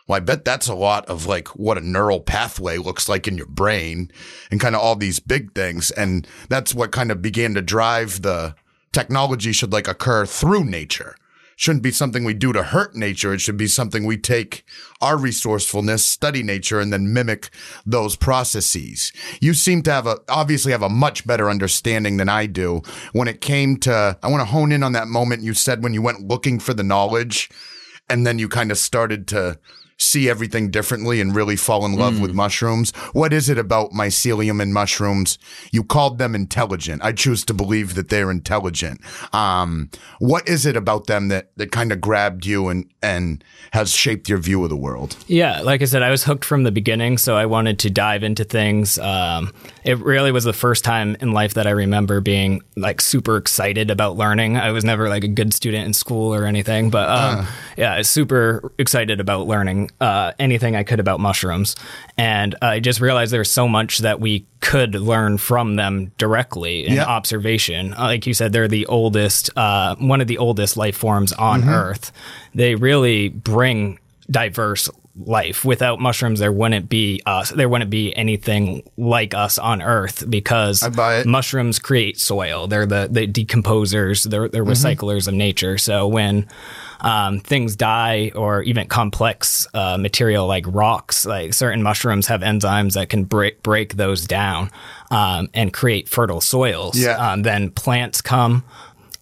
[0.08, 3.38] well, I bet that's a lot of like what a neural pathway looks like in
[3.38, 4.12] your brain
[4.52, 5.90] and kind of all these big things.
[5.92, 8.56] And that's what kind of began to drive the
[8.94, 11.16] technology should like occur through nature.
[11.58, 13.34] Shouldn't be something we do to hurt nature.
[13.34, 14.66] It should be something we take
[15.02, 17.50] our resourcefulness, study nature, and then mimic
[17.86, 19.14] those processes.
[19.40, 22.82] You seem to have a, obviously have a much better understanding than I do
[23.14, 25.94] when it came to, I want to hone in on that moment you said when
[25.94, 27.50] you went looking for the knowledge
[28.10, 29.58] and then you kind of started to
[29.98, 32.92] see everything differently and really fall in love with mushrooms.
[33.14, 35.38] What is it about mycelium and mushrooms?
[35.72, 37.02] You called them intelligent.
[37.04, 39.00] I choose to believe that they're intelligent.
[39.34, 43.92] Um, what is it about them that, that kind of grabbed you and, and has
[43.92, 45.16] shaped your view of the world?
[45.28, 48.24] Yeah, like I said, I was hooked from the beginning, so I wanted to dive
[48.24, 49.00] into things.
[49.00, 49.54] Um,
[49.86, 53.92] it really was the first time in life that I remember being like super excited
[53.92, 54.58] about learning.
[54.58, 58.00] I was never like a good student in school or anything, but um, yeah, I
[58.00, 61.76] was super excited about learning uh, anything I could about mushrooms.
[62.18, 66.94] And I just realized there's so much that we could learn from them directly in
[66.96, 67.06] Yeah.
[67.06, 67.94] observation.
[67.94, 71.64] Uh, Like you said, they're the oldest, uh, one of the oldest life forms on
[71.70, 72.12] Earth.
[72.56, 74.00] They really bring
[74.32, 75.64] diverse life.
[75.64, 77.50] Without mushrooms, there wouldn't be us.
[77.52, 81.26] There wouldn't be anything like us on Earth because I buy it.
[81.26, 82.68] mushrooms create soil.
[82.68, 84.30] They're the, the decomposers.
[84.30, 85.78] They're, they're recyclers of nature.
[85.78, 86.48] So when
[87.02, 92.94] um, things die or even complex uh, material like rocks, like certain mushrooms have enzymes
[92.94, 94.70] that can break, break those down
[95.12, 96.98] um, and create fertile soils.
[96.98, 97.16] Yeah.
[97.18, 98.64] Um, then plants come.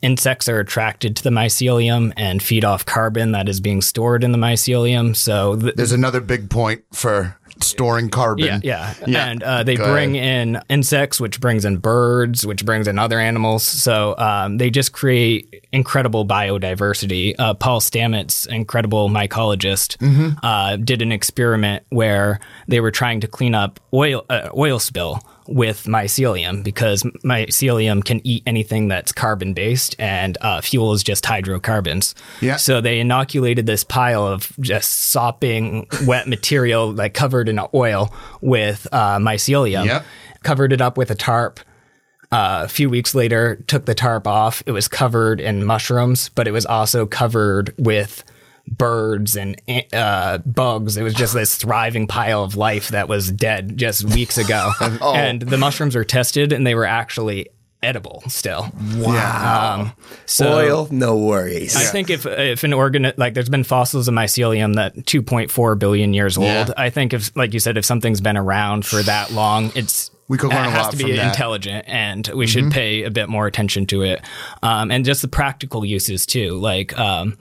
[0.03, 4.33] Insects are attracted to the mycelium and feed off carbon that is being stored in
[4.33, 5.15] the mycelium.
[5.15, 8.45] So th- There's another big point for storing carbon.
[8.45, 9.27] yeah, yeah, Yeah.
[9.27, 13.19] And uh, they Go bring in insects, which brings in birds, which brings in other
[13.19, 13.63] animals.
[13.63, 17.35] So um, they just create incredible biodiversity.
[17.37, 19.97] Uh, Paul Stamets, incredible mycologist,
[20.43, 25.21] uh, did an experiment where they were trying to clean up oil uh, oil spill
[25.47, 31.25] with mycelium because mycelium can eat anything that's carbon based and uh, fuel is just
[31.25, 32.15] hydrocarbons.
[32.41, 32.55] Yeah.
[32.55, 38.87] So they inoculated this pile of just sopping wet material like covered in oil with
[38.91, 40.05] uh, mycelium, Yep.
[40.43, 41.59] covered it up with a tarp.
[42.31, 44.63] Uh, a few weeks later, took the tarp off.
[44.65, 48.23] It was covered in mushrooms, but it was also covered with
[48.67, 49.61] birds and
[49.93, 50.97] uh, bugs.
[50.97, 54.71] It was just this thriving pile of life that was dead just weeks ago.
[55.01, 57.49] And the mushrooms were tested, and they were actually
[57.83, 58.69] edible still.
[58.95, 59.81] Wow.
[59.81, 59.91] Um,
[60.25, 61.75] so Oil, no worries.
[61.75, 66.13] I think if if an organ like there's been fossils of mycelium that 2.4 billion
[66.13, 66.47] years old.
[66.47, 66.69] Yeah.
[66.77, 70.37] I think if like you said, if something's been around for that long, it's We
[70.37, 71.19] could learn it a has lot to from be that.
[71.19, 71.29] Mm-hmm.
[71.29, 74.21] intelligent, and we should pay a bit more attention to it,
[74.61, 76.97] um, and just the practical uses too, like.
[76.97, 77.37] Um,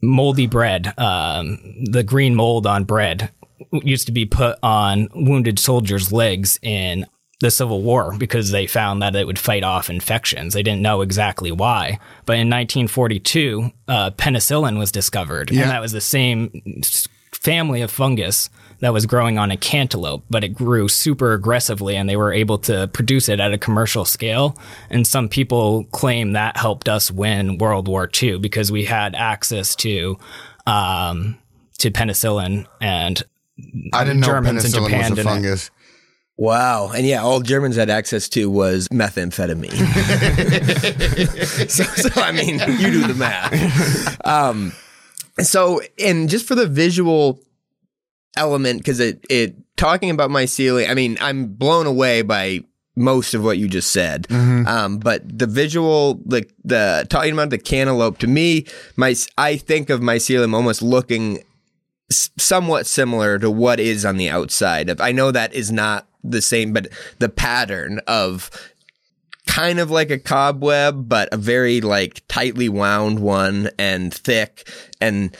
[0.00, 1.58] moldy bread, um,
[1.90, 3.32] the green mold on bread
[3.72, 7.04] used to be put on wounded soldiers' legs in
[7.40, 10.54] the Civil War because they found that it would fight off infections.
[10.54, 11.98] They didn't know exactly why.
[12.26, 15.62] But in 1942, uh, penicillin was discovered, Yeah.
[15.62, 16.50] and that was the same
[17.32, 22.08] family of fungus that was growing on a cantaloupe, but it grew super aggressively and
[22.08, 24.56] they were able to produce it at a commercial scale.
[24.90, 29.74] And some people claim that helped us win World War II because we had access
[29.76, 30.16] to,
[30.66, 31.38] um,
[31.78, 33.22] to penicillin and
[33.92, 35.70] I didn't Germans in penicillin Japan was a fungus.
[36.38, 36.92] Wow.
[36.94, 39.72] And yeah, all Germans had access to was methamphetamine.
[41.68, 44.24] so, so, I mean, you do the math.
[44.26, 44.72] Um,
[45.40, 47.40] so, and just for the visual
[48.36, 52.60] element, because it, it, talking about mycelium, I mean, I'm blown away by
[52.94, 54.30] most of what you just said.
[54.30, 59.90] Um, but the visual, like the talking about the cantaloupe, to me, my, I think
[59.90, 61.42] of mycelium almost looking
[62.10, 66.07] s- somewhat similar to what is on the outside of I know that is not
[66.22, 68.50] the same, but the pattern of
[69.46, 74.68] kind of like a cobweb, but a very like tightly wound one and thick.
[75.00, 75.36] And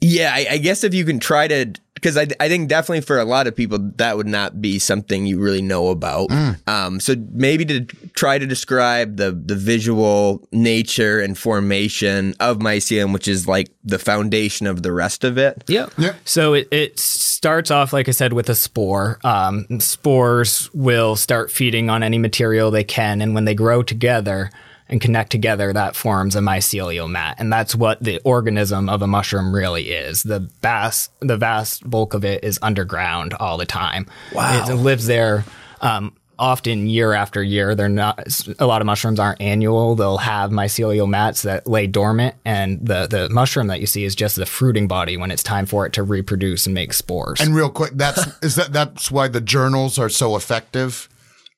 [0.00, 3.18] yeah, I, I guess if you can try to, because I, I think definitely for
[3.18, 6.30] a lot of people that would not be something you really know about.
[6.66, 13.12] Um, so maybe to try to describe the the visual nature and formation of mycelium,
[13.12, 15.64] which is like the foundation of the rest of it.
[15.66, 15.92] Yep.
[15.98, 16.14] Yeah.
[16.24, 19.18] So it, it starts off, like I said, with a spore.
[19.24, 24.50] Um, spores will start feeding on any material they can, and when they grow together
[24.88, 29.06] and connect together, that forms a mycelial mat, and that's what the organism of a
[29.06, 30.22] mushroom really is.
[30.22, 34.06] The vast, the vast bulk of it is underground all the time.
[34.32, 34.66] Wow.
[34.68, 35.44] It lives there.
[35.80, 38.28] Um, Often year after year, they're not.
[38.58, 39.94] A lot of mushrooms aren't annual.
[39.94, 44.14] They'll have mycelial mats that lay dormant, and the the mushroom that you see is
[44.14, 47.40] just the fruiting body when it's time for it to reproduce and make spores.
[47.40, 51.08] And real quick, that's is that that's why the journals are so effective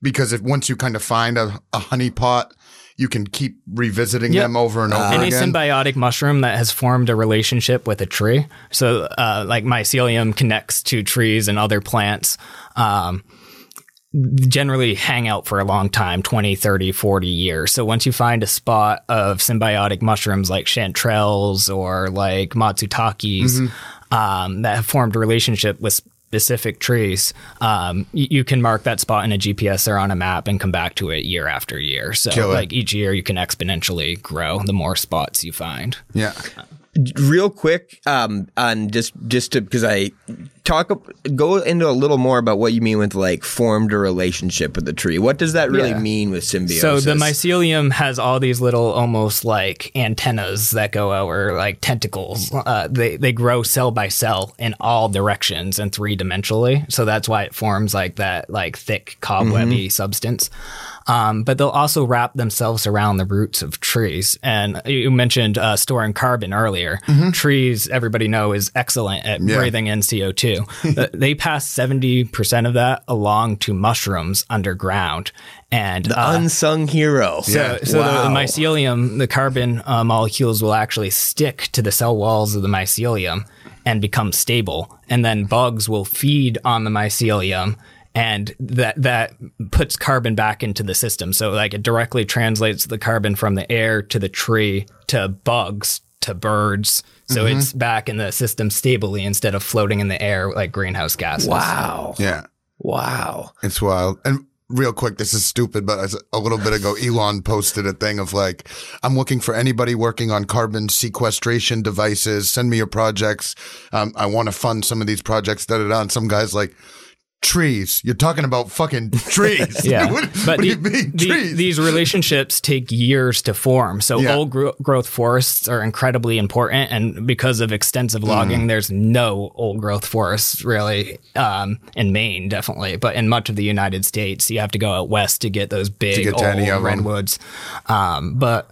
[0.01, 2.53] because if once you kind of find a, a honey pot,
[2.99, 4.43] you can keep revisiting Yep.
[4.43, 5.53] them over and over Any again.
[5.53, 8.45] symbiotic mushroom that has formed a relationship with a tree.
[8.71, 12.37] So, uh, like mycelium connects to trees and other plants.
[12.75, 13.23] Um,
[14.47, 18.41] generally hang out for a long time 20 30 40 years so once you find
[18.41, 23.71] a spot of symbiotic mushrooms like chanterelles or like matsutakis
[24.11, 28.99] um, that have formed a relationship with specific trees um, you, you can mark that
[28.99, 31.79] spot in a gps or on a map and come back to it year after
[31.79, 32.53] year so Killer.
[32.53, 36.33] like each year you can exponentially grow the more spots you find yeah.
[37.17, 40.09] Real quick um on just just to because i
[40.63, 40.91] talk
[41.35, 44.85] go into a little more about what you mean with like formed a relationship with
[44.85, 45.99] the tree what does that really Yeah.
[45.99, 51.11] mean with symbiosis So the mycelium has all these little, almost like antennas that go
[51.11, 52.53] out, or like tentacles.
[52.53, 56.89] Uh, they they grow cell by cell in all directions and three dimensionally.
[56.91, 60.49] So that's why it forms like that, like thick cobwebby substance.
[61.09, 64.37] Um, but they'll also wrap themselves around the roots of trees.
[64.43, 66.99] And you mentioned uh, storing carbon earlier.
[67.33, 70.65] Trees, everybody know, is excellent at breathing in CO two.
[70.99, 75.31] Uh, they pass seventy percent of that along to mushrooms underground.
[75.71, 81.11] And uh, unsung hero so, so the, the mycelium, the carbon uh, molecules will actually
[81.11, 83.45] stick to the cell walls of the mycelium
[83.85, 84.99] and become stable.
[85.09, 87.77] And then bugs will feed on the mycelium
[88.15, 89.33] and that, that
[89.71, 91.33] puts carbon back into the system.
[91.33, 96.01] So like it directly translates the carbon from the air to the tree to bugs
[96.21, 97.03] to birds.
[97.27, 101.15] So it's back in the system stably instead of floating in the air like greenhouse
[101.15, 101.47] gases.
[101.47, 102.45] wow Yeah.
[102.79, 104.19] wow It's wild.
[104.25, 108.19] And real quick, this is stupid, but a little bit ago, Elon posted a thing
[108.19, 108.67] of like,
[109.03, 112.49] I'm looking for anybody working on carbon sequestration devices.
[112.49, 113.55] Send me your projects.
[113.91, 115.65] Um, I want to fund some of these projects.
[115.65, 116.01] Da da da.
[116.01, 116.75] And some guys like,
[117.41, 118.01] trees.
[118.03, 119.85] You're talking about fucking trees.
[119.89, 124.01] Yeah, what, but what the- the- these relationships take years to form.
[124.01, 124.35] So Yeah.
[124.35, 128.27] old gro- growth forests are incredibly important, and because of extensive Mm.
[128.27, 133.55] logging, there's no old growth forests really um, in Maine, definitely, but in much of
[133.55, 136.45] the United States, you have to go out west to get those big get to
[136.45, 136.83] old any of 'em.
[136.85, 137.39] redwoods.
[137.87, 138.69] Um, but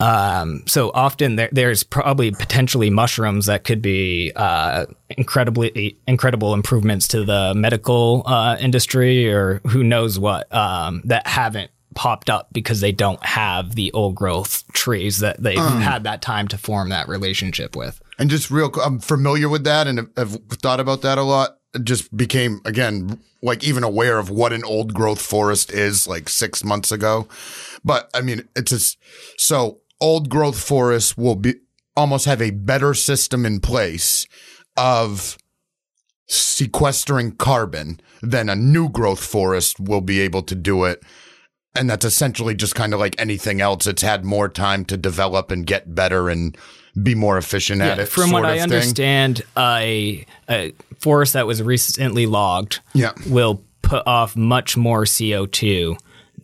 [0.00, 7.08] um, so often there, there's probably potentially mushrooms that could be uh, incredibly incredible improvements
[7.08, 12.80] to the medical uh, industry or who knows what um, that haven't popped up because
[12.80, 17.08] they don't have the old growth trees that they've had that time to form that
[17.08, 18.00] relationship with.
[18.20, 21.56] And just real, I'm familiar with that and have thought about that a lot.
[21.82, 26.64] Just became again like even aware of what an old growth forest is like six
[26.64, 27.28] months ago.
[27.84, 28.98] But I mean, it's just
[29.36, 31.54] so old growth forests will be
[31.96, 34.26] almost have a better system in place
[34.76, 35.36] of
[36.28, 41.02] sequestering carbon than a new growth forest will be able to do it.
[41.74, 43.86] And that's essentially just kind of like anything else.
[43.86, 46.56] It's had more time to develop and get better and
[47.00, 48.08] be more efficient at it.
[48.08, 53.12] From sort what I understand, a, a forest that was recently logged Yeah.
[53.28, 55.96] will put off much more CO2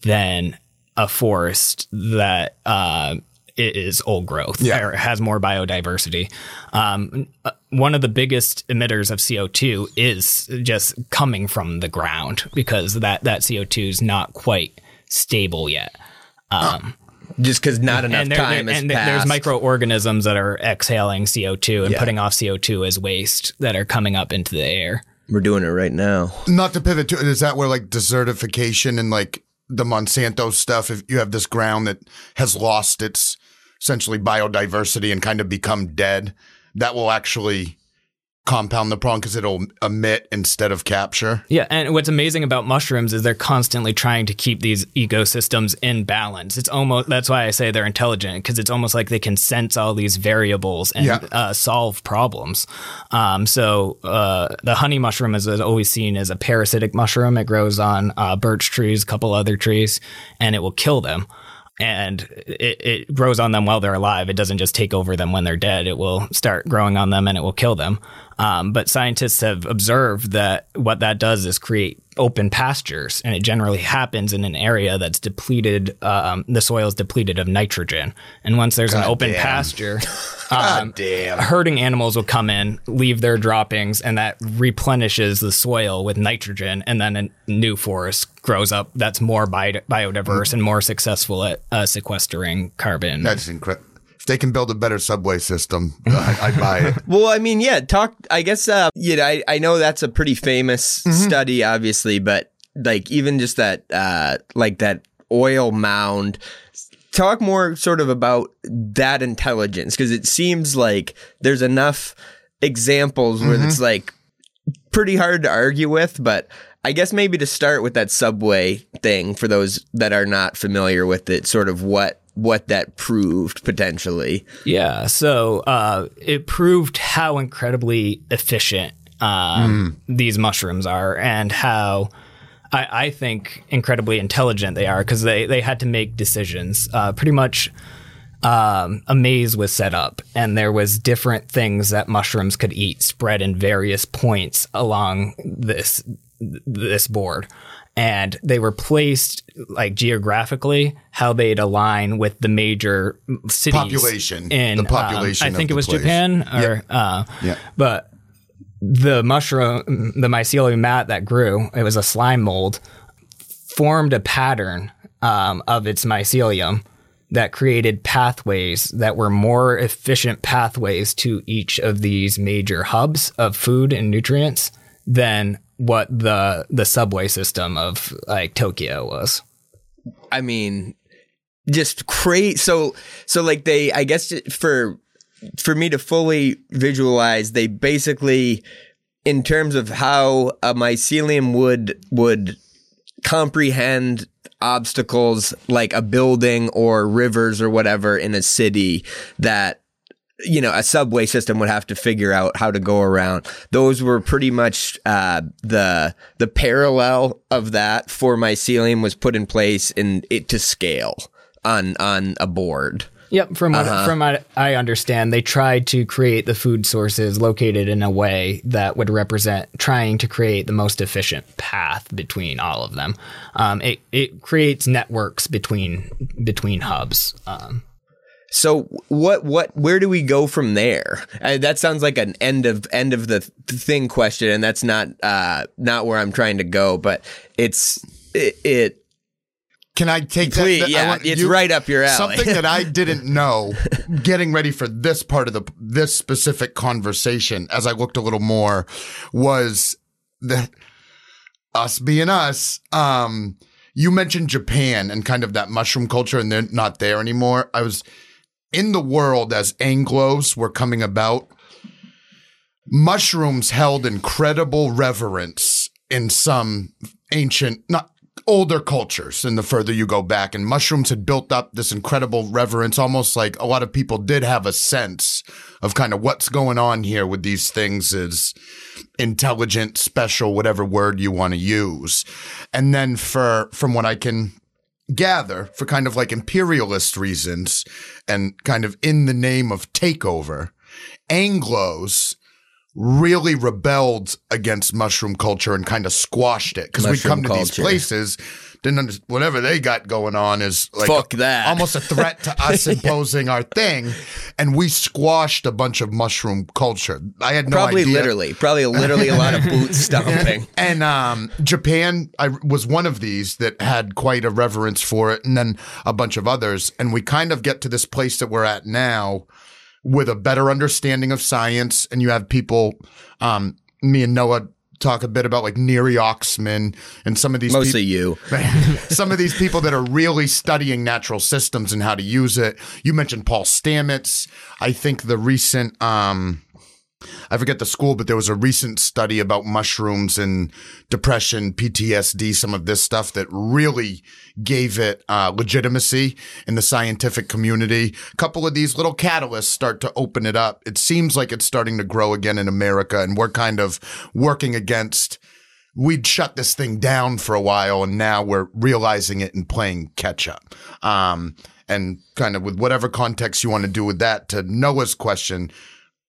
[0.02, 0.56] than
[0.96, 3.16] a forest that uh,
[3.56, 4.80] is old growth Yeah.
[4.82, 6.32] or has more biodiversity.
[6.72, 12.50] Um, uh, one of the biggest emitters of CO2 is just coming from the ground
[12.54, 15.94] because that, that CO2 is not quite stable yet.
[17.40, 20.56] just because not enough and there- time there- has and there- there's microorganisms that are
[20.58, 21.98] exhaling CO2 and Yeah.
[21.98, 25.02] putting off CO2 as waste that are coming up into the air.
[25.28, 26.32] We're doing it right now.
[26.46, 31.02] Not to pivot to is that where like desertification and like the Monsanto stuff, if
[31.08, 31.98] you have this ground that
[32.34, 33.36] has lost its
[33.84, 36.32] essentially biodiversity and kind of become dead,
[36.74, 37.76] that will actually
[38.46, 41.42] compound the problem because it'll emit instead of capture.
[41.48, 46.04] Yeah, and what's amazing about mushrooms is they're constantly trying to keep these ecosystems in
[46.04, 46.58] balance.
[46.58, 49.76] It's almost that's why I say they're intelligent because it's almost like they can sense
[49.78, 51.20] all these variables and Yeah.
[51.32, 52.66] uh, solve problems.
[53.10, 57.38] Um, so uh, the honey mushroom is always seen as a parasitic mushroom.
[57.38, 60.00] It grows on uh, birch trees, a couple other trees,
[60.40, 61.26] and it will kill them.
[61.80, 64.28] And it, it grows on them while they're alive.
[64.28, 65.86] It doesn't just take over them when they're dead.
[65.86, 67.98] It will start growing on them and it will kill them.
[68.38, 73.42] Um, but scientists have observed that what that does is create open pastures, and it
[73.42, 75.96] generally happens in an area that's depleted.
[76.02, 78.14] Um, the soil is depleted of nitrogen,
[78.44, 79.42] and once there's an open damn.
[79.42, 80.00] pasture,
[80.50, 81.38] um, damn.
[81.38, 86.82] herding animals will come in, leave their droppings, and that replenishes the soil with nitrogen,
[86.86, 91.62] and then a new forest grows up that's more bi- biodiverse and more successful at
[91.72, 93.22] uh, sequestering carbon.
[93.22, 93.93] That's incredible.
[94.26, 96.94] They can build a better subway system, I, I'd buy it.
[97.06, 98.14] Well, I mean, yeah, talk.
[98.30, 102.52] I guess, uh, you know, I, I know that's a pretty famous study, obviously, but
[102.74, 106.38] like even just that, uh, like that oil mound.
[107.12, 112.16] Talk more sort of about that intelligence because it seems like there's enough
[112.60, 114.12] examples where it's like
[114.90, 116.48] pretty hard to argue with, but
[116.84, 121.06] I guess maybe to start with that subway thing for those that are not familiar
[121.06, 124.44] with it, sort of what what that proved potentially.
[124.64, 132.10] Yeah, so uh, it proved how incredibly efficient um, these mushrooms are, and how
[132.72, 136.88] I, I think incredibly intelligent they are because they they had to make decisions.
[136.92, 137.72] Uh, pretty much,
[138.42, 143.02] um, a maze was set up, and there was different things that mushrooms could eat
[143.02, 146.02] spread in various points along this
[146.40, 147.46] this board.
[147.96, 154.50] And they were placed like geographically, how they'd align with the major cities Population.
[154.50, 156.00] In The um, population I of think it was place.
[156.00, 157.56] Japan, or uh, Yeah.
[157.76, 158.10] but
[158.82, 162.80] the mushroom, the mycelium mat that grew, it was a slime mold,
[163.76, 164.90] formed a pattern
[165.22, 166.82] um, of its mycelium
[167.30, 173.56] that created pathways that were more efficient pathways to each of these major hubs of
[173.56, 174.70] food and nutrients
[175.06, 179.42] than what the the subway system of like Tokyo was.
[180.30, 180.94] I mean,
[181.70, 182.56] just crazy.
[182.56, 182.94] So,
[183.26, 184.98] so like they, I guess for
[185.58, 188.62] for me to fully visualize, they basically,
[189.24, 192.56] in terms of how a mycelium would would
[193.24, 194.26] comprehend
[194.60, 199.04] obstacles like a building or rivers or whatever in a city
[199.38, 199.82] that
[200.40, 204.02] you know a subway system would have to figure out how to go around those
[204.02, 209.90] were pretty much uh, the the parallel of that for mycelium was put in place
[209.92, 211.16] in it to scale
[211.64, 216.46] on on a board Yep, from what from what I understand, they tried to create
[216.46, 221.00] the food sources located in a way that would represent trying to create the most
[221.00, 223.16] efficient path between all of them.
[223.56, 226.10] Um, it it creates networks between
[226.44, 227.34] between hubs.
[227.44, 227.82] Um,
[228.54, 231.26] So what what where do we go from there?
[231.42, 234.84] Uh, that sounds like an end of end of the th- thing question, and that's
[234.84, 236.96] not uh not where I'm trying to go.
[236.96, 237.24] But
[237.58, 237.98] it's
[238.32, 238.54] it.
[238.62, 239.04] it
[239.96, 240.88] Can I take Please, that?
[240.88, 242.36] Yeah, want it's right up your alley.
[242.36, 243.72] Something that I didn't know
[244.22, 248.38] getting ready for this part of the this specific conversation as I looked a little
[248.38, 248.86] more
[249.32, 249.96] was
[250.42, 250.70] that
[251.74, 253.56] us being us, um,
[253.94, 257.68] you mentioned Japan and kind of that mushroom culture and they're not there anymore.
[257.74, 258.04] I was
[258.74, 261.48] in the world as Anglos were coming about.
[262.86, 266.92] Mushrooms held incredible reverence in some
[267.32, 268.10] ancient, not
[268.46, 272.46] older cultures and the further you go back and mushrooms had built up this incredible
[272.50, 275.42] reverence almost like a lot of people did have a sense
[275.80, 278.52] of kind of what's going on here with these things is
[279.18, 282.24] intelligent special whatever word you want to use
[282.70, 284.52] and then for from what i can
[285.14, 287.84] gather for kind of like imperialist reasons
[288.26, 290.70] and kind of in the name of takeover
[291.28, 292.36] anglos
[292.94, 296.86] really rebelled against mushroom culture and kind of squashed it.
[296.92, 298.36] Because we come to these places
[298.84, 301.66] didn't under- whatever they got going on is like Fuck that.
[301.66, 304.12] almost a threat to us imposing our thing
[304.58, 308.86] and we squashed a bunch of mushroom culture i had no probably idea literally, probably
[308.86, 310.66] literally a lot of boot stomping.
[310.76, 315.44] and um, Japan, I was one of these that had quite a reverence for it,
[315.44, 316.92] and then a bunch of others.
[316.98, 319.46] And we kind of get to this place that we're at now
[320.02, 322.06] with a better understanding of science.
[322.10, 322.94] And you have people,
[323.40, 324.68] um, me and Noah
[324.98, 328.98] talk a bit about like Neri Oxman and some of these Mostly people you.
[329.08, 332.78] some of these people that are really studying natural systems and how to use it.
[333.02, 334.48] You mentioned Paul Stamets.
[334.80, 336.63] I think the recent um
[337.50, 340.72] I forget the school, but there was a recent study about mushrooms and
[341.10, 344.22] depression, PTSD, some of this stuff that really
[344.62, 348.14] gave it uh, legitimacy in the scientific community.
[348.32, 350.82] A couple of these little catalysts start to open it up.
[350.86, 354.00] It seems like it's starting to grow again in America, and we're kind of
[354.34, 355.38] working against.
[355.96, 360.10] We'd shut this thing down for a while, and now we're realizing it and playing
[360.16, 360.74] catch up.
[361.02, 361.54] Um,
[361.88, 365.70] and kind of with whatever context you want to do with that, to Noah's question,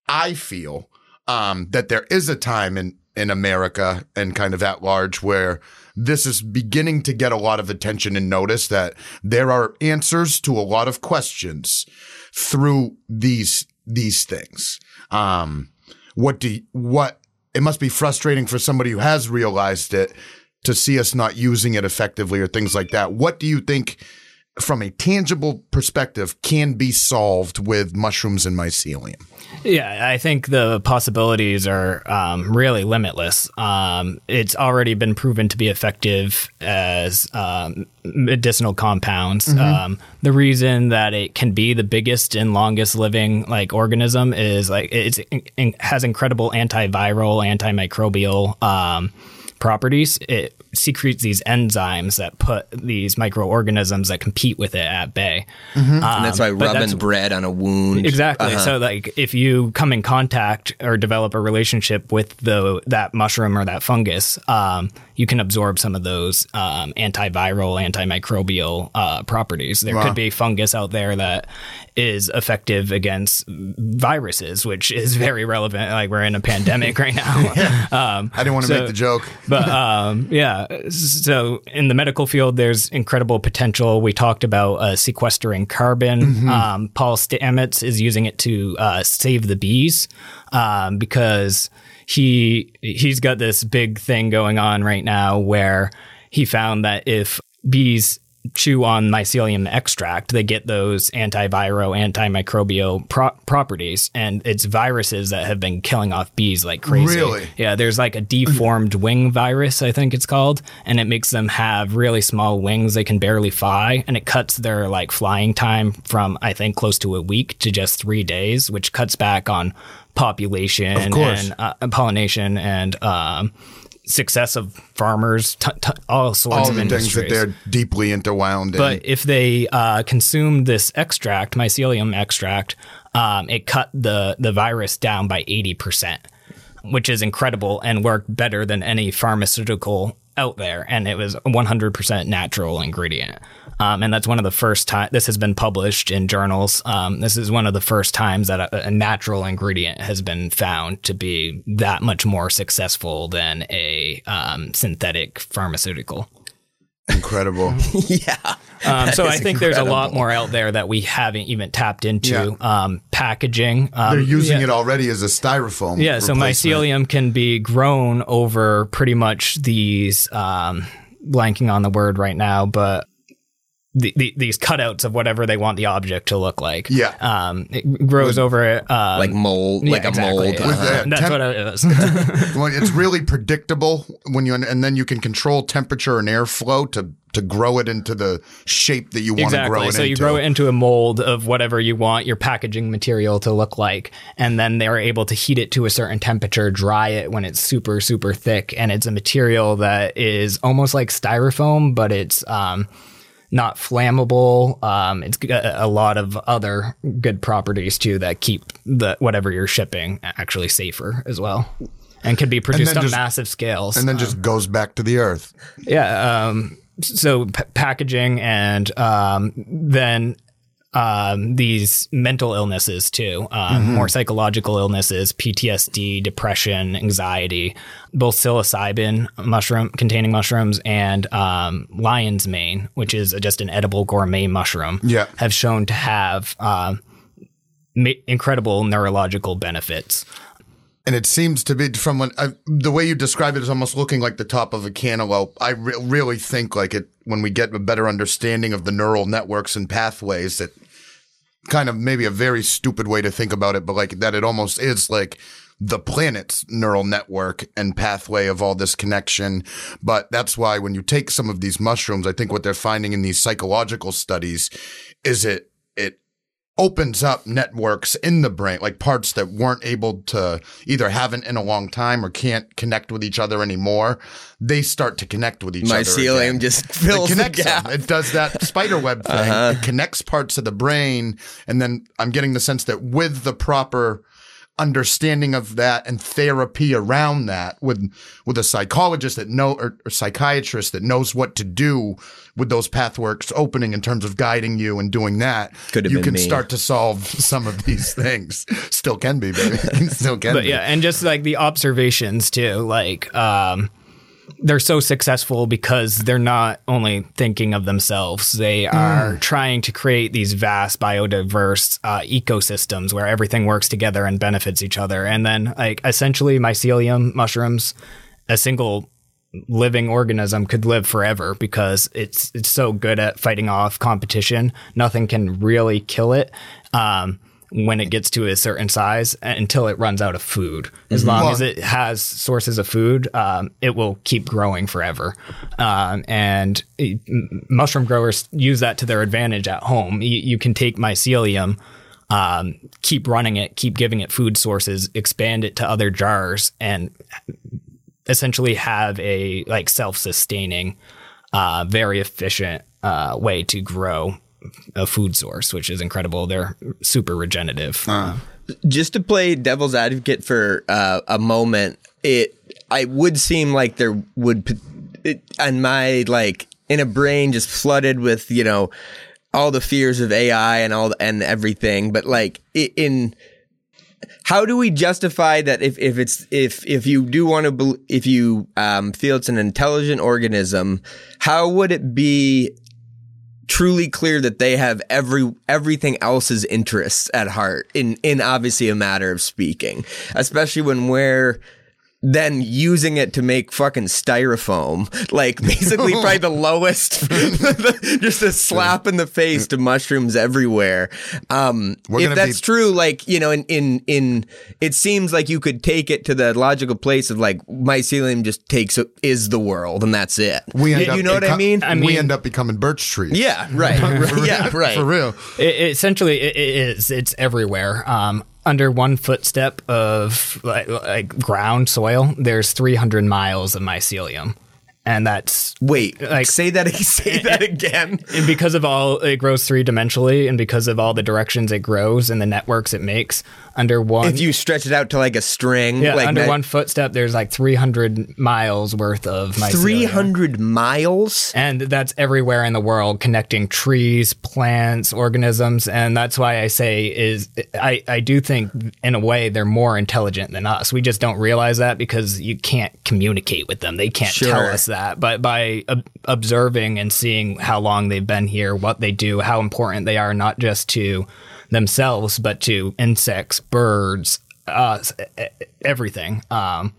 [0.08, 0.89] I feel
[1.28, 5.62] um, that there is a time in in America and kind of at large where
[5.95, 8.93] this is beginning to get a lot of attention and notice that
[9.24, 11.86] there are answers to a lot of questions
[12.34, 14.80] through these these things.
[15.12, 15.72] Um,
[16.16, 17.22] what do what
[17.53, 20.12] it must be frustrating for somebody who has realized it
[20.66, 23.14] to see us not using it effectively or things like that.
[23.14, 23.97] What do you think?
[24.58, 29.22] From a tangible perspective, can be solved with mushrooms and mycelium.
[29.64, 33.50] Yeah, I think the possibilities are um, really limitless.
[33.58, 39.48] Um, it's already been proven to be effective as um, medicinal compounds.
[39.50, 44.70] Um, the reason that it can be the biggest and longest living like organism is
[44.70, 49.12] like it's, it has incredible antiviral, antimicrobial um,
[49.60, 50.18] properties.
[50.28, 55.45] It secretes these enzymes that put these microorganisms that compete with it at bay.
[55.74, 58.06] and that's why Um, rubbing that's- bread on a wound.
[58.06, 58.47] Exactly.
[58.56, 58.60] Uh-huh.
[58.60, 63.58] So like if you come in contact or develop a relationship with the that mushroom
[63.58, 69.80] or that fungus, um, you can absorb some of those um, antiviral, antimicrobial uh, properties.
[69.80, 71.47] There could be fungus out there that
[71.95, 75.91] is effective against viruses, which is very relevant.
[75.91, 77.38] Like we're in a pandemic right now.
[78.18, 79.30] um, I didn't want to So- make the joke.
[79.48, 84.02] But um, yeah, so in the medical field, there's incredible potential.
[84.02, 86.24] We talked about uh, sequestering carbon.
[86.50, 90.08] Um, Paul Stamets is using it to uh, save the bees
[90.52, 91.70] um, because
[92.06, 95.91] he he's got this big thing going on right now where
[96.30, 98.20] he found that if bees
[98.54, 105.46] chew on mycelium extract, they get those antiviral, antimicrobial pro- properties, and it's viruses that
[105.46, 107.16] have been killing off bees like crazy.
[107.16, 107.48] Really?
[107.58, 111.48] Yeah, there's like a deformed wing virus, I think it's called, and it makes them
[111.48, 112.93] have really small wings.
[112.93, 117.00] They can barely fly, and it cuts their like flying time from I think close
[117.00, 119.74] to a week to just three days, which cuts back on
[120.16, 123.52] population and uh, pollination and um,
[124.08, 128.76] success of farmers, t- t- all sorts All of the things that they're deeply interwound
[128.76, 128.78] in.
[128.78, 132.76] But if they uh, consume this extract, mycelium extract,
[133.14, 136.22] um, it cut the the virus down by eighty percent,
[136.84, 140.86] which is incredible and worked better than any pharmaceutical out there.
[140.90, 143.40] And it was one hundred percent natural ingredient.
[143.80, 146.82] Um, and that's one of the first time this has been published in journals.
[146.86, 150.50] Um, this is one of the first times that a, a natural ingredient has been
[150.50, 156.30] found to be that much more successful than a um, synthetic pharmaceutical.
[157.08, 157.74] Incredible.
[158.08, 158.36] yeah.
[158.84, 161.72] Um, so I is think there's a lot more out there that we haven't even
[161.72, 162.58] tapped into.
[162.60, 162.84] Yeah.
[162.84, 163.89] Um, packaging.
[163.93, 166.01] Um, They're using yeah, it already as a styrofoam.
[166.01, 170.86] Yeah, so mycelium can be grown over pretty much these, um,
[171.26, 173.08] blanking on the word right now, but
[173.96, 176.89] the, the, these cutouts of whatever they want the object to look like.
[176.89, 177.16] Yeah.
[177.22, 178.91] Um, it grows over it.
[178.91, 180.60] Um, Like mold, yeah, like a exactly, mold.
[180.60, 180.66] yeah.
[180.68, 181.04] Uh-huh.
[181.08, 181.86] That's temp- what it is.
[182.56, 187.12] Well, it's really predictable when you and then you can control temperature and airflow to
[187.34, 190.08] to grow it into the shape that you want to grow it So into.
[190.10, 193.78] you grow it into a mold of whatever you want your packaging material to look
[193.78, 197.43] like, and then they're able to heat it to a certain temperature, dry it when
[197.46, 202.46] it's super super thick, and it's a material that is almost like styrofoam, but it's
[202.48, 202.88] um,
[203.56, 204.84] not flammable.
[204.84, 210.20] Um, it's a lot of other good properties too that keep the whatever you're shipping
[210.22, 211.74] actually safer as well.
[212.22, 213.95] And can be produced on just- massive scales.
[213.95, 215.53] and then just goes back to the earth.
[215.80, 216.47] Yeah.
[216.47, 220.36] Um, so p- packaging and um, then
[220.96, 227.76] um, these mental illnesses too, um, more psychological illnesses, PTSD, depression, anxiety,
[228.14, 234.48] both psilocybin mushroom containing mushrooms and um, lion's mane, which is just an edible gourmet
[234.48, 235.28] mushroom, Yeah.
[235.38, 237.02] have shown to have um,
[237.96, 240.26] ma- incredible neurological benefits.
[241.06, 243.95] And it seems to be from when I, the way you describe it is almost
[243.95, 245.56] looking like the top of a cantaloupe.
[245.62, 249.28] I re- really think like it when we get a better understanding of the neural
[249.28, 250.72] networks and pathways that
[251.70, 254.43] kind of maybe a very stupid way to think about it, but like that it
[254.43, 255.38] almost is like
[255.80, 259.64] the planet's neural network and pathway of all this connection.
[260.01, 263.14] But that's why when you take some of these mushrooms, I think what they're finding
[263.14, 264.70] in these psychological studies
[265.24, 266.20] is it, it
[266.78, 271.55] opens up networks in the brain, like parts that weren't able to either haven't in
[271.55, 274.19] a long time or can't connect with each other anymore.
[274.59, 276.03] They start to connect with each other.
[276.03, 277.84] Mycelium just It fills the connects gap.
[277.86, 277.93] them.
[277.93, 279.36] It does that spider web thing.
[279.38, 279.73] Uh-huh.
[279.78, 281.39] It connects parts of the brain.
[281.65, 284.23] And then I'm getting the sense that with the proper
[284.78, 288.11] understanding of that and therapy around that with
[288.45, 292.15] with a psychologist that know or, or psychiatrist that knows what to do
[292.57, 296.19] with those pathworks opening in terms of guiding you and doing that Could have you
[296.19, 296.39] can me.
[296.39, 298.65] start to solve some of these things.
[298.93, 299.78] Still can be baby.
[300.09, 300.69] Still can but be.
[300.69, 303.89] yeah, and just like the observations too, like um,
[304.60, 310.34] they're so successful because they're not only thinking of themselves; they are trying to create
[310.34, 315.26] these vast biodiverse uh, ecosystems where everything works together and benefits each other.
[315.26, 317.93] And then, like essentially, mycelium mushrooms,
[318.50, 319.10] a single
[319.68, 324.74] living organism could live forever because it's it's so good at fighting off competition.
[324.96, 326.52] Nothing can really kill it
[326.93, 327.39] um,
[327.76, 330.89] when it gets to a certain size until it runs out of food.
[331.11, 335.36] As long as it has sources of food, um, it will keep growing forever.
[335.78, 336.82] Um, and
[337.69, 340.21] mushroom growers use that to their advantage at home.
[340.21, 341.78] You, you can take mycelium.
[342.30, 347.11] Um, keep running it, keep giving it food sources, expand it to other jars, and
[348.28, 350.97] essentially have a like self-sustaining
[351.53, 354.38] uh, very efficient uh, way to grow
[354.95, 356.47] a food source which is incredible.
[356.47, 358.07] They're super regenerative.
[358.88, 362.55] Just to play devil's advocate for uh, a moment, it
[362.89, 364.80] I would seem like there would
[365.24, 368.89] it, and my like in a brain just flooded with you know
[369.53, 373.36] all the fears of AI and all and everything, but like in
[374.43, 377.95] how do we justify that if, if it's if if you do want to bel
[378.09, 381.01] if you um, feel it's an intelligent organism,
[381.39, 382.72] how would it be
[383.68, 388.95] truly clear that they have every everything else's interests at heart in in obviously a
[388.95, 390.05] matter of speaking
[390.36, 391.59] especially when we're
[392.34, 395.11] then using it to make fucking styrofoam.
[395.36, 397.30] Like basically probably the lowest
[398.21, 401.09] just a slap in the face to mushrooms everywhere.
[401.49, 404.45] Um if that's be- true like you know in in in
[404.80, 408.67] it seems like you could take it to the logical place of like mycelium just
[408.69, 410.63] takes is the world and that's it.
[410.73, 412.05] We end you, up you know what i beco- mean?
[412.05, 413.38] We end up becoming birch trees.
[413.38, 414.97] Yeah right, right yeah right.
[414.97, 415.30] For real.
[415.57, 417.11] It, it essentially it, it is.
[417.11, 418.07] It's everywhere.
[418.09, 424.55] Um, under one footstep of like, like ground soil there's 300 miles of mycelium
[425.07, 428.20] and that's Wait, Like- say that say that again.
[428.34, 431.80] and because of all it grows three dimensionally and because of all the directions it
[431.80, 433.43] grows and the networks it makes
[433.76, 436.63] under one If you stretch it out to like a string, yeah, like under one
[436.63, 439.82] footstep there's like 300 miles worth of mycelium.
[439.82, 441.51] three hundred miles.
[441.55, 447.07] and that's everywhere in the world connecting trees plants organisms and that's why i say
[447.07, 448.71] is i i do think
[449.03, 452.57] in a way they're more intelligent than us we just don't realize that because you
[452.57, 457.57] can't communicate with them they can't tell us that but by ob- observing and seeing
[457.57, 461.26] how long they've been here what they do how important they are not just to
[461.70, 465.43] themselves but to insects birds e-
[465.84, 466.93] everything um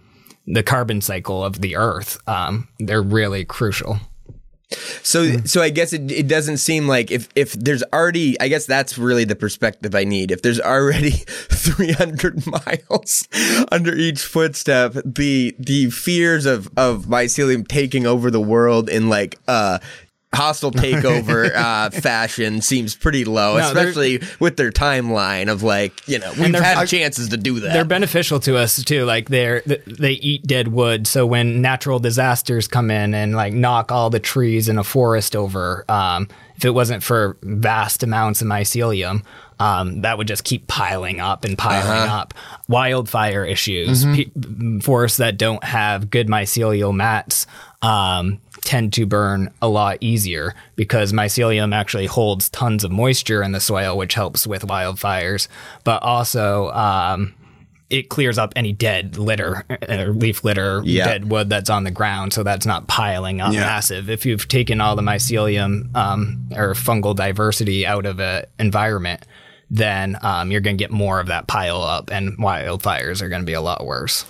[0.47, 3.99] the carbon cycle of the earth um they're really crucial
[5.05, 8.67] So, so I guess it, it doesn't seem like if if there's already, I guess
[8.67, 10.33] that's really the perspective I need.
[10.33, 13.29] If there's already three hundred miles
[13.71, 19.39] under each footstep, the the fears of of mycelium taking over the world in like
[19.47, 19.79] uh
[20.35, 26.19] hostile takeover uh fashion seems pretty low, No, especially with their timeline of like you
[26.19, 27.73] know we've had I- chances to do that.
[27.73, 29.05] they're beneficial to us too.
[29.05, 33.91] Like they're they eat dead wood, so when natural disasters come in and like knock
[33.93, 38.49] all the trees in a forest over, um, if it wasn't for vast amounts of
[38.49, 39.23] mycelium,
[39.59, 42.35] um, that would just keep piling up and piling up.
[42.69, 47.47] Wildfire issues, pe- forests that don't have good mycelial mats.
[47.83, 53.53] Um, tend to burn a lot easier because mycelium actually holds tons of moisture in
[53.53, 55.49] the soil, which helps with wildfires.
[55.85, 57.33] But also, um,
[57.89, 61.05] it clears up any dead litter, uh, leaf litter, Yeah.
[61.05, 64.11] dead wood that's on the ground, so that's not piling up massive.
[64.11, 69.23] If you've taken all the mycelium um, or fungal diversity out of an environment,
[69.71, 73.43] then um, you're going to get more of that pile up, and wildfires are going
[73.43, 74.25] to be a lot worse.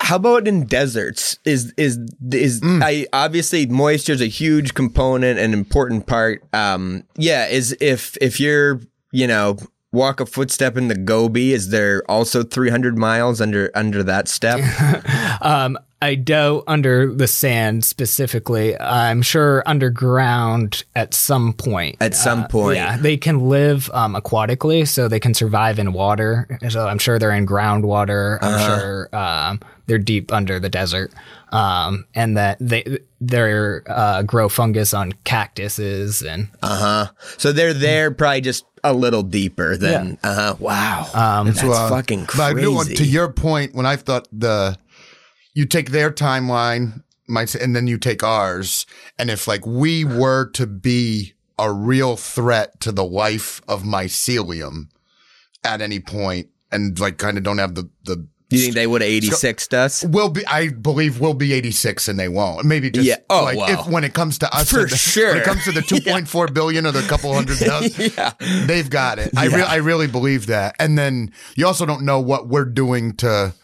[0.00, 1.38] How about in deserts?
[1.44, 1.98] Is is
[2.32, 6.42] is I obviously moisture is a huge component and important part.
[6.52, 8.80] Um, yeah, is if if you're
[9.12, 9.56] you know
[9.92, 11.52] walk a footstep in the Gobi?
[11.52, 14.60] Is there also 300 miles under under that step?
[15.40, 18.78] Um, I doubt under the sand specifically.
[18.78, 21.96] I'm sure underground at some point.
[22.00, 22.76] At some point.
[22.76, 26.46] Yeah, they can live um, aquatically, so they can survive in water.
[26.68, 28.38] So I'm sure they're in groundwater.
[28.42, 28.78] I'm Uh-huh.
[28.78, 31.12] sure um, they're deep under the desert,
[31.52, 37.12] um, and that they they uh, grow fungus on cactuses and Uh huh.
[37.38, 40.18] So they're there probably just a little deeper than.
[40.22, 40.56] Uh huh.
[40.58, 41.08] Wow.
[41.14, 42.94] Um, That's Well, fucking but I do- crazy.
[42.96, 44.76] to your point, when I thought the
[45.54, 48.86] you take their timeline, my, and then you take ours,
[49.18, 54.88] and if like we were to be a real threat to the life of mycelium
[55.62, 59.00] at any point, and like kind of don't have the the you think they would
[59.00, 60.04] have 86 us?
[60.04, 62.64] We'll be, I believe we'll be 86 and they won't.
[62.64, 63.16] Maybe just Yeah.
[63.30, 63.66] Oh, like wow.
[63.68, 66.86] if when it comes to us, For sure, when it comes to the 2.4 billion
[66.86, 68.32] or the couple hundred thousand, Yeah.
[68.66, 69.30] they've got it.
[69.36, 70.76] I, re- I really believe that.
[70.78, 73.54] And then you also don't know what we're doing to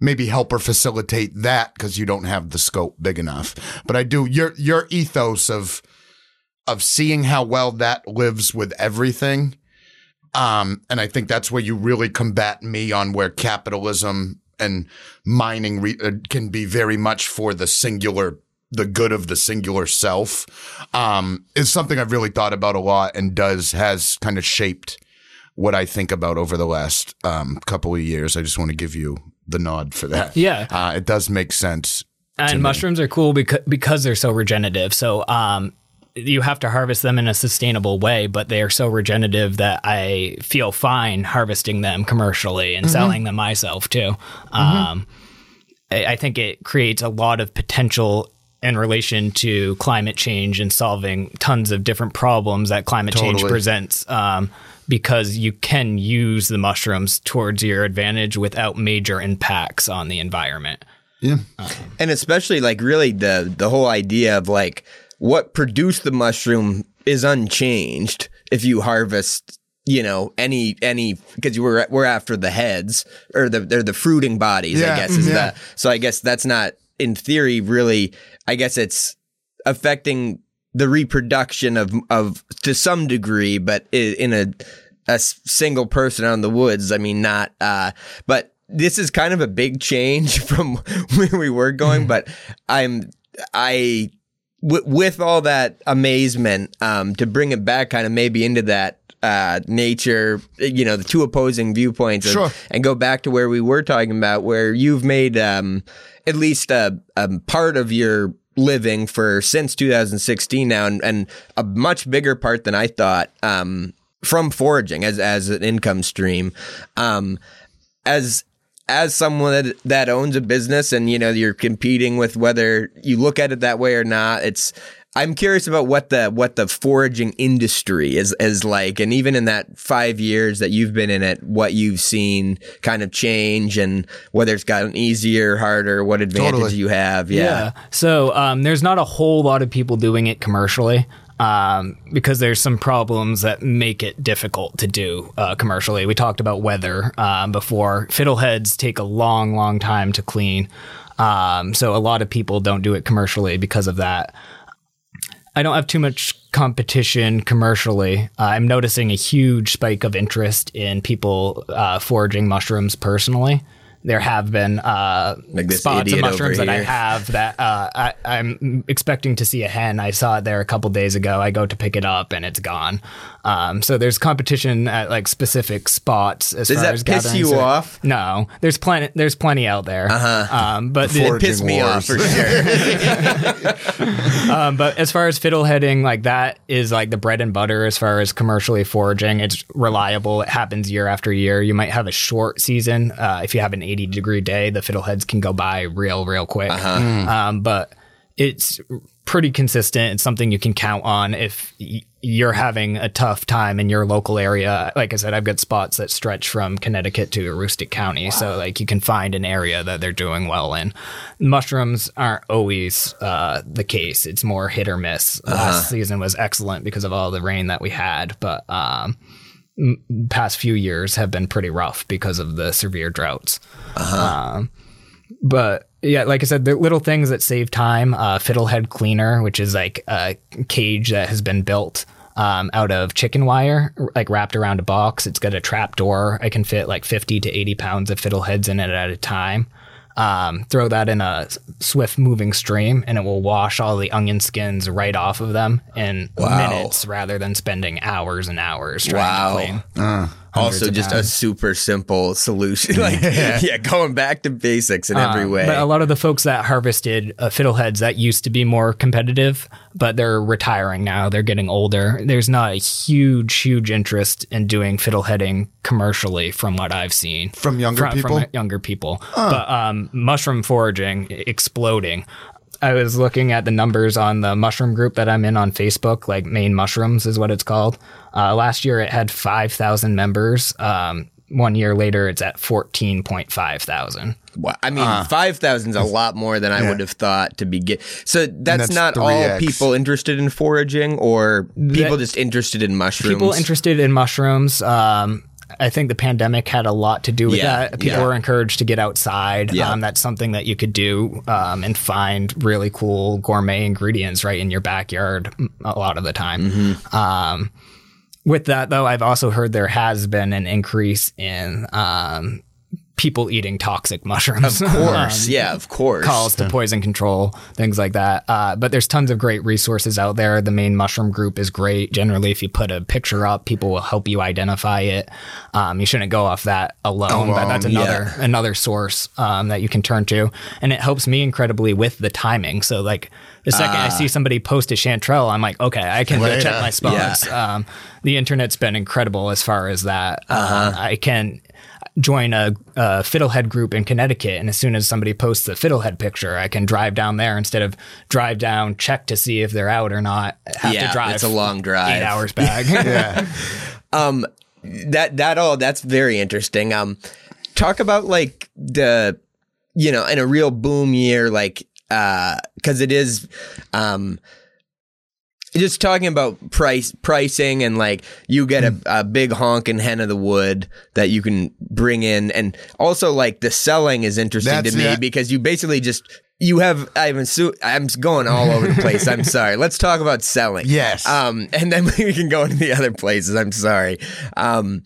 [0.00, 3.54] maybe help or facilitate that because you don't have the scope big enough.
[3.86, 5.82] But I do your your ethos of
[6.68, 9.56] of seeing how well that lives with everything.
[10.34, 14.86] Um, and I think that's where you really combat me on where capitalism and
[15.24, 18.38] mining re- uh, can be very much for the singular,
[18.70, 20.46] the good of the singular self.
[20.94, 24.98] Um, is something I've really thought about a lot and does has kind of shaped
[25.54, 28.36] what I think about over the last um, couple of years.
[28.36, 29.16] I just want to give you
[29.46, 30.36] the nod for that.
[30.36, 30.66] Yeah.
[30.70, 32.04] uh, it does make sense.
[32.38, 34.94] and mushrooms are cool because because they're so regenerative.
[34.94, 35.72] So um,
[36.26, 39.80] you have to harvest them in a sustainable way, but they are so regenerative that
[39.84, 44.16] I feel fine harvesting them commercially and selling them myself too.
[44.52, 45.06] Um,
[45.90, 50.72] I, I think it creates a lot of potential in relation to climate change and
[50.72, 54.08] solving tons of different problems that climate change presents.
[54.10, 54.50] Um,
[54.88, 60.84] because you can use the mushrooms towards your advantage without major impacts on the environment.
[61.20, 61.38] Yeah.
[61.98, 64.84] and especially like really the the whole idea of like
[65.18, 71.86] what produced the mushroom is unchanged if you harvest you know any any because we're
[71.90, 73.04] we're after the heads
[73.34, 75.34] or the they're the fruiting bodies Yeah, i guess is yeah.
[75.34, 78.12] that so i guess that's not in theory really
[78.46, 79.16] i guess it's
[79.64, 80.40] affecting
[80.74, 84.32] the reproduction of of to some degree but in
[85.08, 87.90] a single person out in the woods i mean not uh
[88.26, 90.76] but this is kind of a big change from
[91.16, 92.28] where we were going but
[92.68, 93.08] i'm
[93.54, 94.10] i
[94.62, 98.98] w- with all that amazement um to bring it back kind of maybe into that
[99.22, 102.50] uh nature you know the two opposing viewpoints and, Sure.
[102.70, 105.82] and go back to where we were talking about where you've made um
[106.26, 111.62] at least a, a part of your living for since 2016 now and, and a
[111.64, 113.92] much bigger part than I thought um
[114.24, 116.52] from foraging as as an income stream
[116.96, 117.38] um
[118.06, 118.44] as
[118.88, 123.18] as someone that, that owns a business and you know you're competing with whether you
[123.18, 124.72] look at it that way or not it's
[125.16, 129.00] i'm curious about what the what the foraging industry is is like.
[129.00, 133.02] And even in that five years that you've been in it what you've seen kind
[133.02, 136.74] of change and whether it's gotten easier harder what advantage Totally.
[136.76, 137.30] you have.
[137.30, 141.06] Yeah, So um, there's not a whole lot of people doing it commercially
[141.38, 146.06] um, because there's some problems that make it difficult to do uh, commercially.
[146.06, 148.06] We talked about weather um, before.
[148.08, 150.68] Fiddleheads take a long, long time to clean.
[151.18, 154.34] Um, so a lot of people don't do it commercially because of that.
[155.56, 158.28] I don't have too much competition commercially.
[158.38, 163.62] Uh, I'm noticing a huge spike of interest in people uh, foraging mushrooms personally.
[164.08, 168.82] There have been uh, Like spots of mushrooms that I have that uh, I, I'm
[168.88, 170.00] expecting to see a hen.
[170.00, 171.42] I saw it there a couple days ago.
[171.42, 173.02] I go to pick it up and it's gone.
[173.48, 176.52] Um, so there's competition at like specific spots.
[176.52, 177.98] As Does far that as piss you off?
[178.04, 179.08] No, there's plenty.
[179.14, 180.12] There's plenty out there.
[180.12, 180.54] Uh-huh.
[180.54, 182.58] Um, but the, Foraging piss me off for sure
[184.52, 187.96] um, but as far as fiddleheading, like that is like the bread and butter as
[187.96, 189.40] far as commercially foraging.
[189.40, 190.42] It's reliable.
[190.42, 191.62] It happens year after year.
[191.62, 193.12] You might have a short season.
[193.12, 196.44] Uh, if you have an 80 degree day, the fiddleheads can go by real, real
[196.44, 196.70] quick.
[196.70, 197.94] Uh Um, but
[198.38, 198.80] it's
[199.24, 200.14] pretty consistent.
[200.14, 201.74] It's something you can count on if
[202.22, 204.92] you're having a tough time in your local area.
[204.94, 208.30] Like I said, I've got spots that stretch from Connecticut to Aroostook County.
[208.30, 210.94] So like you can find an area that they're doing well in.
[211.40, 214.24] Mushrooms aren't always uh, the case.
[214.24, 215.44] It's more hit or miss.
[215.44, 219.18] Last season was excellent because of all the rain that we had, but um,
[220.30, 223.58] past few years have been pretty rough because of the severe droughts.
[223.96, 224.70] Um,
[225.42, 228.14] but yeah, like I said, the little things that save time.
[228.14, 230.36] Uh, fiddlehead cleaner, which is like a
[230.68, 232.04] cage that has been built
[232.36, 235.26] um, out of chicken wire, like wrapped around a box.
[235.26, 236.38] It's got a trap door.
[236.42, 239.66] I can fit like 50 to 80 pounds of fiddleheads in it at a time.
[240.16, 241.46] Um, throw that in a
[241.78, 245.80] swift moving stream and it will wash all the onion skins right off of them
[245.94, 246.68] in Wow.
[246.70, 249.56] minutes rather than spending hours and hours trying Wow.
[249.58, 250.28] to clean.
[250.64, 252.96] Also of just a super simple solution.
[253.00, 253.76] like yeah.
[253.78, 255.66] going back to basics in every Um, way.
[255.66, 258.92] But a lot of the folks that harvested uh, fiddleheads that used to be more
[258.92, 261.28] competitive, but they're retiring now.
[261.28, 262.20] They're getting older.
[262.24, 267.80] There's not a huge, huge interest in doing fiddleheading commercially, from what I've seen From
[267.80, 268.40] younger people?
[268.40, 272.24] From younger people, but um, mushroom foraging exploding.
[272.80, 276.28] I was looking at the numbers on the mushroom group that I'm in on Facebook,
[276.28, 277.98] like Maine Mushrooms is what it's called.
[278.34, 280.74] Uh, last year it had 5,000 members.
[280.78, 284.36] Um, one year later, it's at 14.5 thousand.
[284.56, 284.74] Wow.
[284.82, 287.98] I mean, five thousand is a lot more than I would have thought to begin.
[288.24, 289.58] So that's, that's not all 3x.
[289.58, 293.34] people interested in foraging, or people just interested in mushrooms.
[293.34, 294.82] People interested in mushrooms.
[294.82, 295.47] Um,
[295.80, 298.00] I think the pandemic had a lot to do with Yeah, that.
[298.00, 298.24] People yeah.
[298.24, 299.72] were encouraged to get outside.
[299.72, 299.90] Yeah.
[299.90, 304.58] Um, that's something that you could do um, and find really cool gourmet ingredients right
[304.58, 305.54] in your backyard
[305.84, 306.70] a lot of the time.
[306.70, 307.16] Mm-hmm.
[307.16, 307.70] Um,
[308.44, 312.62] with that, though, I've also heard there has been an increase in um,
[313.18, 314.80] people eating toxic mushrooms.
[314.80, 316.24] Of course, yeah, of course.
[316.24, 318.44] calls to poison control, things like that.
[318.48, 320.62] Uh, but there's tons of great resources out there.
[320.62, 322.12] The Maine mushroom group is great.
[322.12, 325.28] Generally, if you put a picture up, people will help you identify it.
[325.74, 329.88] Um, you shouldn't go off that alone, but that's another another source um, that you
[329.88, 330.50] can turn to,
[330.80, 332.80] and it helps me incredibly with the timing.
[332.80, 333.30] So like.
[333.64, 336.76] The second I see somebody post a chanterelle, I'm like, okay, I can go check
[336.76, 337.46] uh, my spots.
[337.50, 337.84] Um,
[338.22, 340.44] the internet's been incredible as far as that.
[340.48, 341.60] Um, I can
[342.20, 346.18] join a, a fiddlehead group in Connecticut, and as soon as somebody posts a fiddlehead
[346.18, 347.96] picture, I can drive down there instead of
[348.28, 350.58] drive down, check to see if they're out or not.
[350.76, 351.34] Have Yeah, to drive.
[351.36, 352.20] it's a long drive.
[352.20, 352.86] Eight hours back.
[352.88, 353.46] Yeah,
[354.12, 356.92] that that all that's very interesting.
[356.92, 357.18] Um,
[357.74, 359.38] talk about like the
[359.94, 363.48] you know in a real boom year, like uh, because it is
[363.92, 364.38] um.
[365.76, 370.28] Just talking about price pricing and like you get a, a big honking hen of
[370.28, 374.92] the wood that you can bring in and also like the selling is interesting That's-
[374.94, 375.16] to me yeah.
[375.16, 376.22] because you basically just
[376.60, 379.28] you have I'm assu- I'm going all over the place.
[379.28, 379.76] I'm sorry.
[379.76, 380.86] Let's talk about selling.
[380.88, 381.24] Yes.
[381.26, 383.54] Um, and then we can go into the other places.
[383.54, 384.18] I'm sorry.
[384.56, 385.02] Um,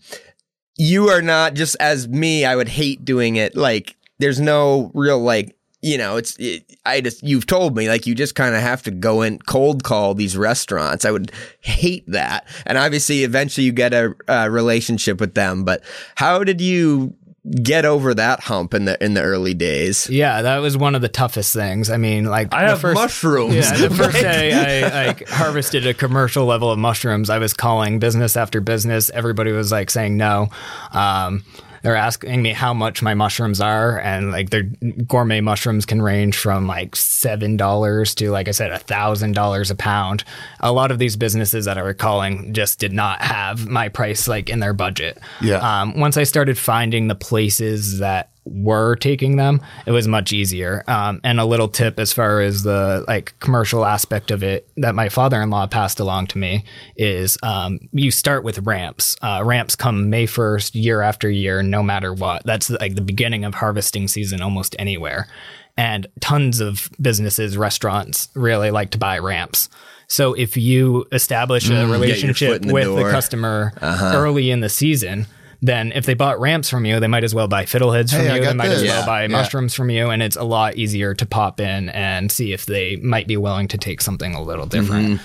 [0.77, 2.43] you are not just as me.
[2.45, 3.55] I would hate doing it.
[3.55, 6.37] Like, there's no real like, you know, it's.
[6.39, 9.37] It, I just you've told me like you just kind of have to go in
[9.39, 11.03] cold call these restaurants.
[11.03, 12.47] I would hate that.
[12.65, 15.65] And obviously, eventually, you get a, a relationship with them.
[15.65, 15.83] But
[16.15, 17.13] how did you
[17.61, 20.09] get over that hump in the in the early days?
[20.09, 21.89] yeah, that was one of the toughest things.
[21.89, 23.55] I mean, like I the have first, mushrooms.
[23.55, 27.99] Yeah, the first day I like harvested a commercial level of mushrooms, I was calling
[27.99, 29.09] business after business.
[29.09, 30.47] Everybody was like saying no.
[30.93, 31.43] Um,
[31.83, 36.35] they're asking me how much my mushrooms are, and like their gourmet mushrooms can range
[36.35, 40.23] from like seven dollars to like I said, a thousand dollars a pound.
[40.59, 44.27] A lot of these businesses that I were calling just did not have my price
[44.27, 45.19] like in their budget.
[45.41, 45.57] Yeah.
[45.57, 50.83] Um, once I started finding the places that were taking them, it was much easier.
[50.87, 54.95] Um, and a little tip as far as the like commercial aspect of it that
[54.95, 56.65] my father-in-law passed along to me
[56.95, 59.15] is um, you start with ramps.
[59.21, 62.43] Uh, ramps come May 1st, year after year, no matter what.
[62.45, 65.27] That's like the beginning of harvesting season almost anywhere.
[65.75, 69.69] And tons of businesses, restaurants really like to buy ramps.
[70.07, 73.11] So if you establish a foot relationship the with the door.
[73.11, 75.25] customer early in the season,
[75.63, 78.35] then if they bought ramps from you, they might as well buy fiddleheads from Hey,
[78.35, 78.45] you.
[78.45, 79.27] They might as well Yeah, buy yeah.
[79.29, 82.97] mushrooms from you, and it's a lot easier to pop in and see if they
[82.97, 85.21] might be willing to take something a little different.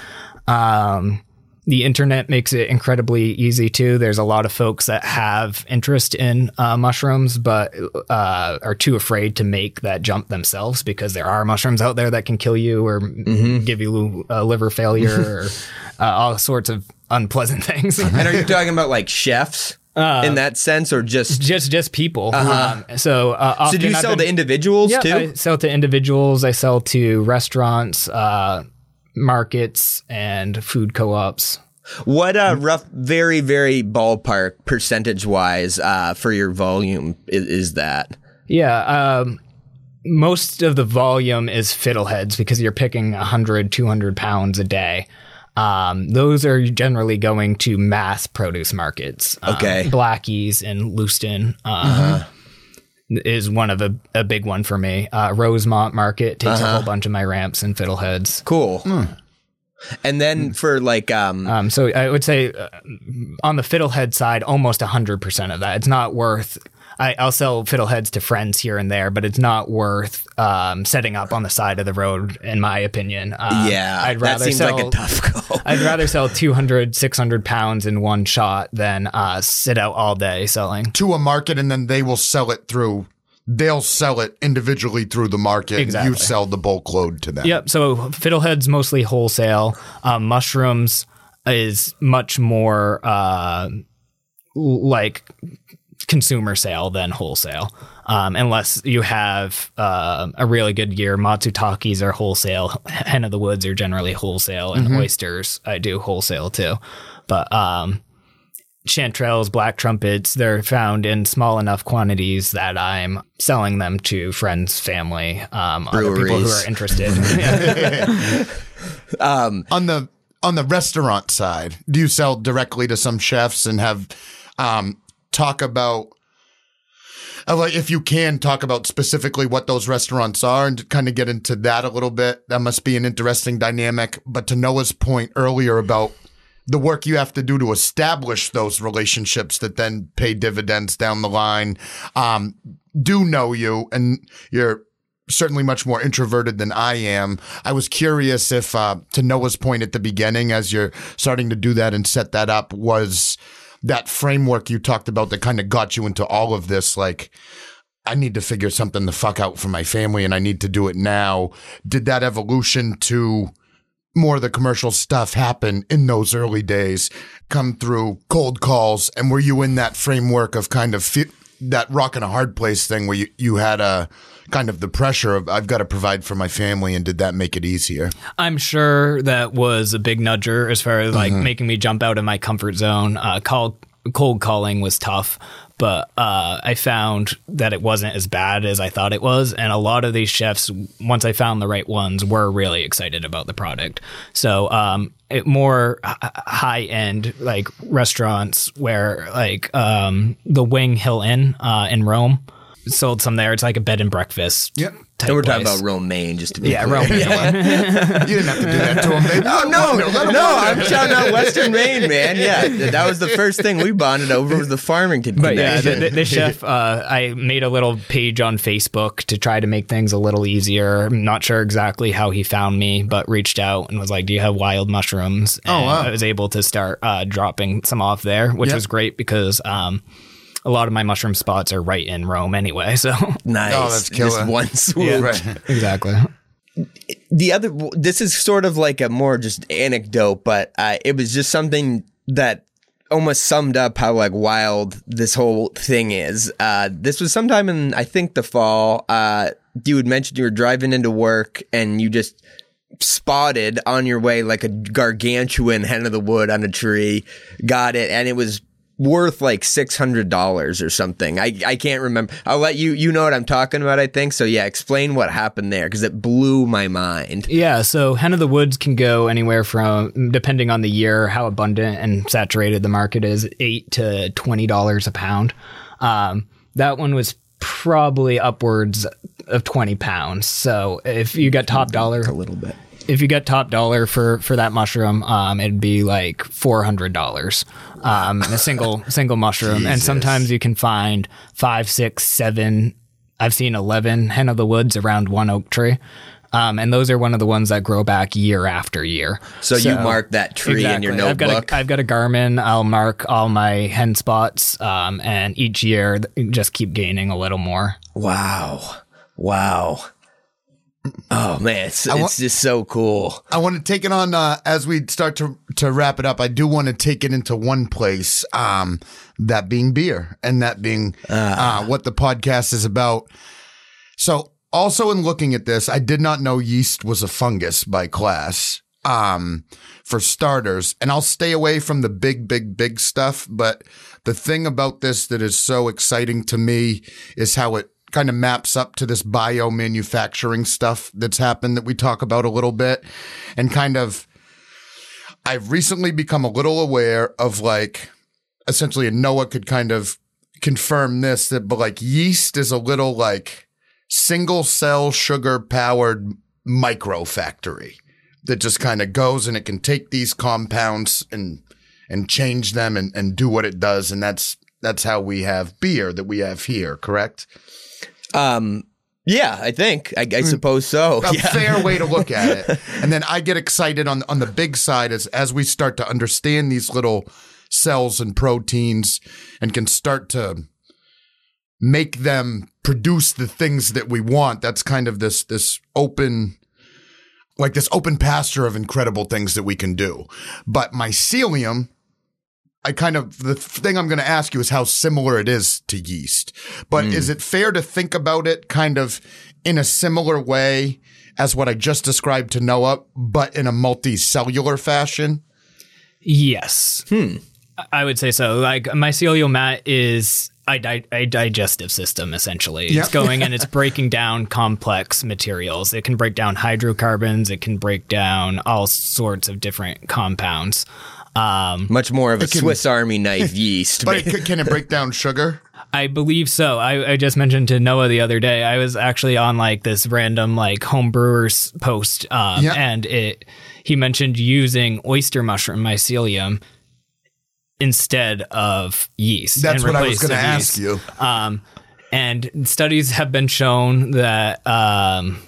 [0.47, 1.23] Um,
[1.67, 3.99] the internet makes it incredibly easy too.
[3.99, 7.75] There's a lot of folks that have interest in uh, mushrooms, but
[8.09, 12.11] uh, are too afraid to make that jump themselves because there are mushrooms out there
[12.11, 15.43] that can kill you or give you uh, liver failure or
[16.01, 17.99] uh, all sorts of unpleasant things.
[17.99, 21.41] and are you talking about like chefs in that sense, or just?
[21.41, 22.35] just just people.
[22.35, 23.71] Um, so uh, Uh-huh.
[23.73, 25.15] So do you I've sell been- to individuals Yeah, too?
[25.15, 26.45] I sell to individuals.
[26.45, 28.65] I sell to restaurants, uh,
[29.17, 31.59] markets, and food co-ops.
[32.05, 38.17] What uh, rough, very, very ballpark percentage wise uh, for your volume is, is that?
[38.47, 38.85] Yeah.
[39.21, 39.41] Um,
[40.05, 45.07] most of the volume is fiddleheads because you're picking 100, 200 pounds a day.
[45.59, 49.37] Um, those are generally going to mass produce markets.
[49.43, 49.89] Um, Okay.
[49.91, 52.23] Blackies and Lewiston um,
[53.11, 55.09] is one of a, a big one for me.
[55.09, 58.45] Uh, Rosemont Market takes a whole bunch of my ramps and fiddleheads.
[58.45, 58.83] Cool.
[60.05, 62.69] And then for like um Um, so I would say uh,
[63.45, 65.77] on the fiddlehead side, almost 100% of that.
[65.77, 66.59] It's not worth.
[66.99, 71.15] I, I'll sell fiddleheads to friends here and there, but it's not worth um, setting
[71.15, 73.35] up on the side of the road, in my opinion.
[73.39, 75.61] Um, yeah, I'd that rather seems sell, like a tough go.
[75.65, 80.47] I'd rather sell 200, 600 pounds in one shot than uh, sit out all day
[80.47, 80.87] selling.
[80.93, 83.07] to a market and then they will sell it through
[83.51, 86.11] they'll sell it individually through the market Exactly.
[86.11, 87.71] you sell the bulk load to them Yep.
[87.71, 89.75] So fiddleheads mostly wholesale.
[90.05, 91.07] Um, mushrooms
[91.47, 93.71] is much more uh,
[94.55, 95.23] like
[96.09, 97.73] consumer sale than wholesale.
[98.07, 102.81] Um, unless you have uh, a really good year, Matsutakis are wholesale.
[102.87, 106.77] Hen of the Woods are generally wholesale, and oysters I do wholesale too.
[107.27, 108.03] But um,
[108.89, 114.81] chanterelles, black trumpets, they're found in small enough quantities that I'm selling them to friends,
[114.81, 117.11] family, um, other people who are interested.
[119.21, 120.09] on the
[120.43, 124.07] on the restaurant side do you sell directly to some chefs and have
[124.59, 124.97] um
[125.39, 126.09] talk about
[127.47, 131.15] uh, like if you can talk about specifically what those restaurants are and kind of
[131.15, 134.91] get into that a little bit that must be an interesting dynamic but to noah's
[134.91, 136.11] point earlier about
[136.67, 141.23] the work you have to do to establish those relationships that then pay dividends down
[141.23, 141.79] the line
[142.17, 142.57] um,
[143.01, 144.83] do know you and you're
[145.31, 147.39] certainly much more introverted than I am.
[147.63, 151.57] I was curious if, uh, to Noah's point at the beginning, as you're starting to
[151.57, 153.37] do that and set that up, was
[153.83, 157.31] that framework you talked about that kind of got you into all of this, like,
[158.07, 160.69] I need to figure something the fuck out for my family and I need to
[160.69, 161.51] do it now.
[161.87, 163.51] Did that evolution to
[164.17, 167.11] more of the commercial stuff happen in those early days
[167.51, 169.11] come through cold calls?
[169.11, 171.05] And were you in that framework of kind of
[171.61, 174.09] that rock and a hard place thing where you, you had a
[174.51, 177.35] kind of the pressure of I've got to provide for my family and did that
[177.35, 178.11] make it easier?
[178.39, 182.19] I'm sure that was a big nudger as far as like making me jump out
[182.19, 183.17] of my comfort zone.
[183.17, 183.79] Uh, call,
[184.15, 185.39] cold calling was tough,
[185.79, 189.53] but uh, I found that it wasn't as bad as I thought it was.
[189.53, 190.71] And a lot of these chefs,
[191.01, 194.01] once I found the right ones, were really excited about the product.
[194.33, 201.55] So um, it more high end like restaurants where like um, the Wing Hill Inn
[201.61, 202.41] uh, in Rome
[202.89, 203.53] sold some there.
[203.53, 204.73] It's like a bed and breakfast.
[204.77, 204.95] Yep.
[205.19, 205.81] type And we're talking place.
[205.81, 206.95] about Romaine, just to be yeah, clear.
[206.97, 207.03] Rome.
[207.11, 209.23] you didn't have to do that to him.
[209.25, 209.47] Baby.
[209.49, 210.57] Oh no, no!
[210.59, 212.37] I'm shouting out Western Maine, man.
[212.37, 215.81] Yeah, that was the first thing we bonded over was the farming Farmington But yeah,
[215.81, 219.67] the, the, the chef, uh, I made a little page on Facebook to try to
[219.67, 221.07] make things a little easier.
[221.07, 224.35] I'm not sure exactly how he found me, but reached out and was like, "Do
[224.35, 226.03] you have wild mushrooms?" And Oh, wow.
[226.03, 228.75] I was able to start uh, dropping some off there, which Yep.
[228.75, 230.03] was great because um,
[230.65, 232.97] a lot of my mushroom spots are right in Rome anyway.
[232.97, 233.13] So
[233.45, 233.75] nice.
[233.77, 235.23] Oh, that's Just one swoop.
[235.23, 235.47] Right.
[235.69, 236.15] exactly.
[237.31, 241.35] the other this is sort of like a more just anecdote but uh, it was
[241.35, 242.67] just something that
[243.11, 247.93] almost summed up how like wild this whole thing is uh, this was sometime in
[247.95, 249.51] i think the fall uh,
[249.85, 252.45] you had mentioned you were driving into work and you just
[253.01, 257.25] spotted on your way like a gargantuan hen of the wood on a tree
[257.67, 258.61] got it and it was
[258.99, 261.39] worth like $600 or something.
[261.39, 262.35] I, I can't remember.
[262.45, 264.33] I'll let you you know what i'm talking about i think.
[264.33, 267.47] So yeah explain what happened there because it blew my mind.
[267.49, 271.47] Yeah, so hen of the woods can go anywhere from, depending on the year, how
[271.47, 275.55] abundant and saturated the market is, eight to twenty dollars a pound.
[276.01, 279.07] Um, that one was probably upwards
[279.47, 280.47] of twenty pounds.
[280.47, 282.77] So if you got top dollar, a little bit
[283.09, 287.13] if you get top dollar for for that mushroom, um, it'd be like four hundred
[287.13, 287.65] dollars,
[288.03, 289.87] um, a single single mushroom.
[289.87, 292.95] And sometimes you can find five, six, seven.
[293.41, 295.99] I've seen eleven hen of the woods around one oak tree.
[296.51, 299.39] Um, and those are one of the ones that grow back year after year.
[299.61, 301.73] So, you mark that tree in your I've got, notebook.
[301.73, 302.59] a, I've got a Garmin.
[302.59, 307.59] I'll mark all my hen spots, um, and each year just keep gaining a little
[307.59, 307.97] more.
[308.15, 308.81] wow.
[309.37, 310.01] Wow.
[311.31, 313.45] Oh man, it's, wa- it's just so cool.
[313.51, 316.41] I want to take it on uh, as we start to to wrap it up.
[316.41, 319.01] I do want to take it into one place, um,
[319.39, 323.31] that being beer, and that being uh, what the podcast is about.
[324.17, 328.07] So, also in looking at this, I did not know yeast was a fungus by
[328.07, 328.83] class.
[329.05, 329.65] Um,
[330.05, 333.47] for starters, and I'll stay away from the big, big, big stuff.
[333.49, 333.85] But
[334.25, 337.03] the thing about this that is so exciting to me
[337.37, 341.85] is how it kind of maps up to this bio manufacturing stuff that's happened that
[341.85, 343.05] we talk about a little bit
[343.57, 344.27] and kind of
[345.47, 348.11] I've recently become a little aware of like
[348.67, 350.19] essentially and Noah could kind of
[350.61, 353.69] confirm this that but like yeast is a little like
[354.09, 356.33] single cell sugar powered
[356.65, 357.99] micro factory
[358.45, 361.63] that just kind of goes and it can take these compounds and
[362.09, 364.11] and change them and, and do what it does.
[364.11, 367.47] And that's that's how we have beer that we have here, correct?
[368.35, 368.85] Um,
[369.27, 370.15] yeah, I think.
[370.17, 371.21] I, I suppose so.
[371.23, 371.47] a Yeah.
[371.53, 372.79] fair way to look at it.
[373.03, 376.09] And then I get excited on on the big side as as we start to
[376.09, 377.25] understand these little
[377.71, 379.21] cells and proteins
[379.61, 380.65] and can start to
[381.81, 384.63] make them produce the things that we want.
[384.63, 386.57] That's kind of this this open
[387.59, 390.25] like this open pasture of incredible things that we can do.
[390.67, 391.89] But mycelium
[392.85, 395.81] I kind of the thing I'm going to ask you is how similar it is
[395.89, 396.57] to yeast.
[396.89, 399.21] But is it fair to think about it kind of
[399.65, 401.01] in a similar way
[401.37, 405.43] as what I just described to Noah, but in a multicellular fashion?
[406.21, 407.05] Yes.
[407.09, 407.37] Hmm.
[407.93, 408.59] I would say so.
[408.59, 412.87] Like mycelial mat is a, di- a digestive system essentially.
[412.87, 415.93] It's going and it's breaking down complex materials.
[415.93, 417.51] It can break down hydrocarbons.
[417.51, 420.85] It can break down all sorts of different compounds.
[421.39, 424.05] Um, Much more of a Swiss Army knife yeast.
[424.05, 425.61] But it, c- can it break down sugar?
[425.93, 426.79] I believe so.
[426.79, 428.63] I, I just mentioned to Noah the other day.
[428.65, 432.75] I was actually on like this random like homebrewers post, um, Yeah.
[432.75, 433.45] and it
[433.85, 436.61] he mentioned using oyster mushroom mycelium
[437.81, 439.63] instead of yeast.
[439.63, 440.79] That's what I was going to ask yeast.
[440.79, 441.01] you.
[441.25, 441.63] Um,
[442.13, 445.39] and studies have been shown that um,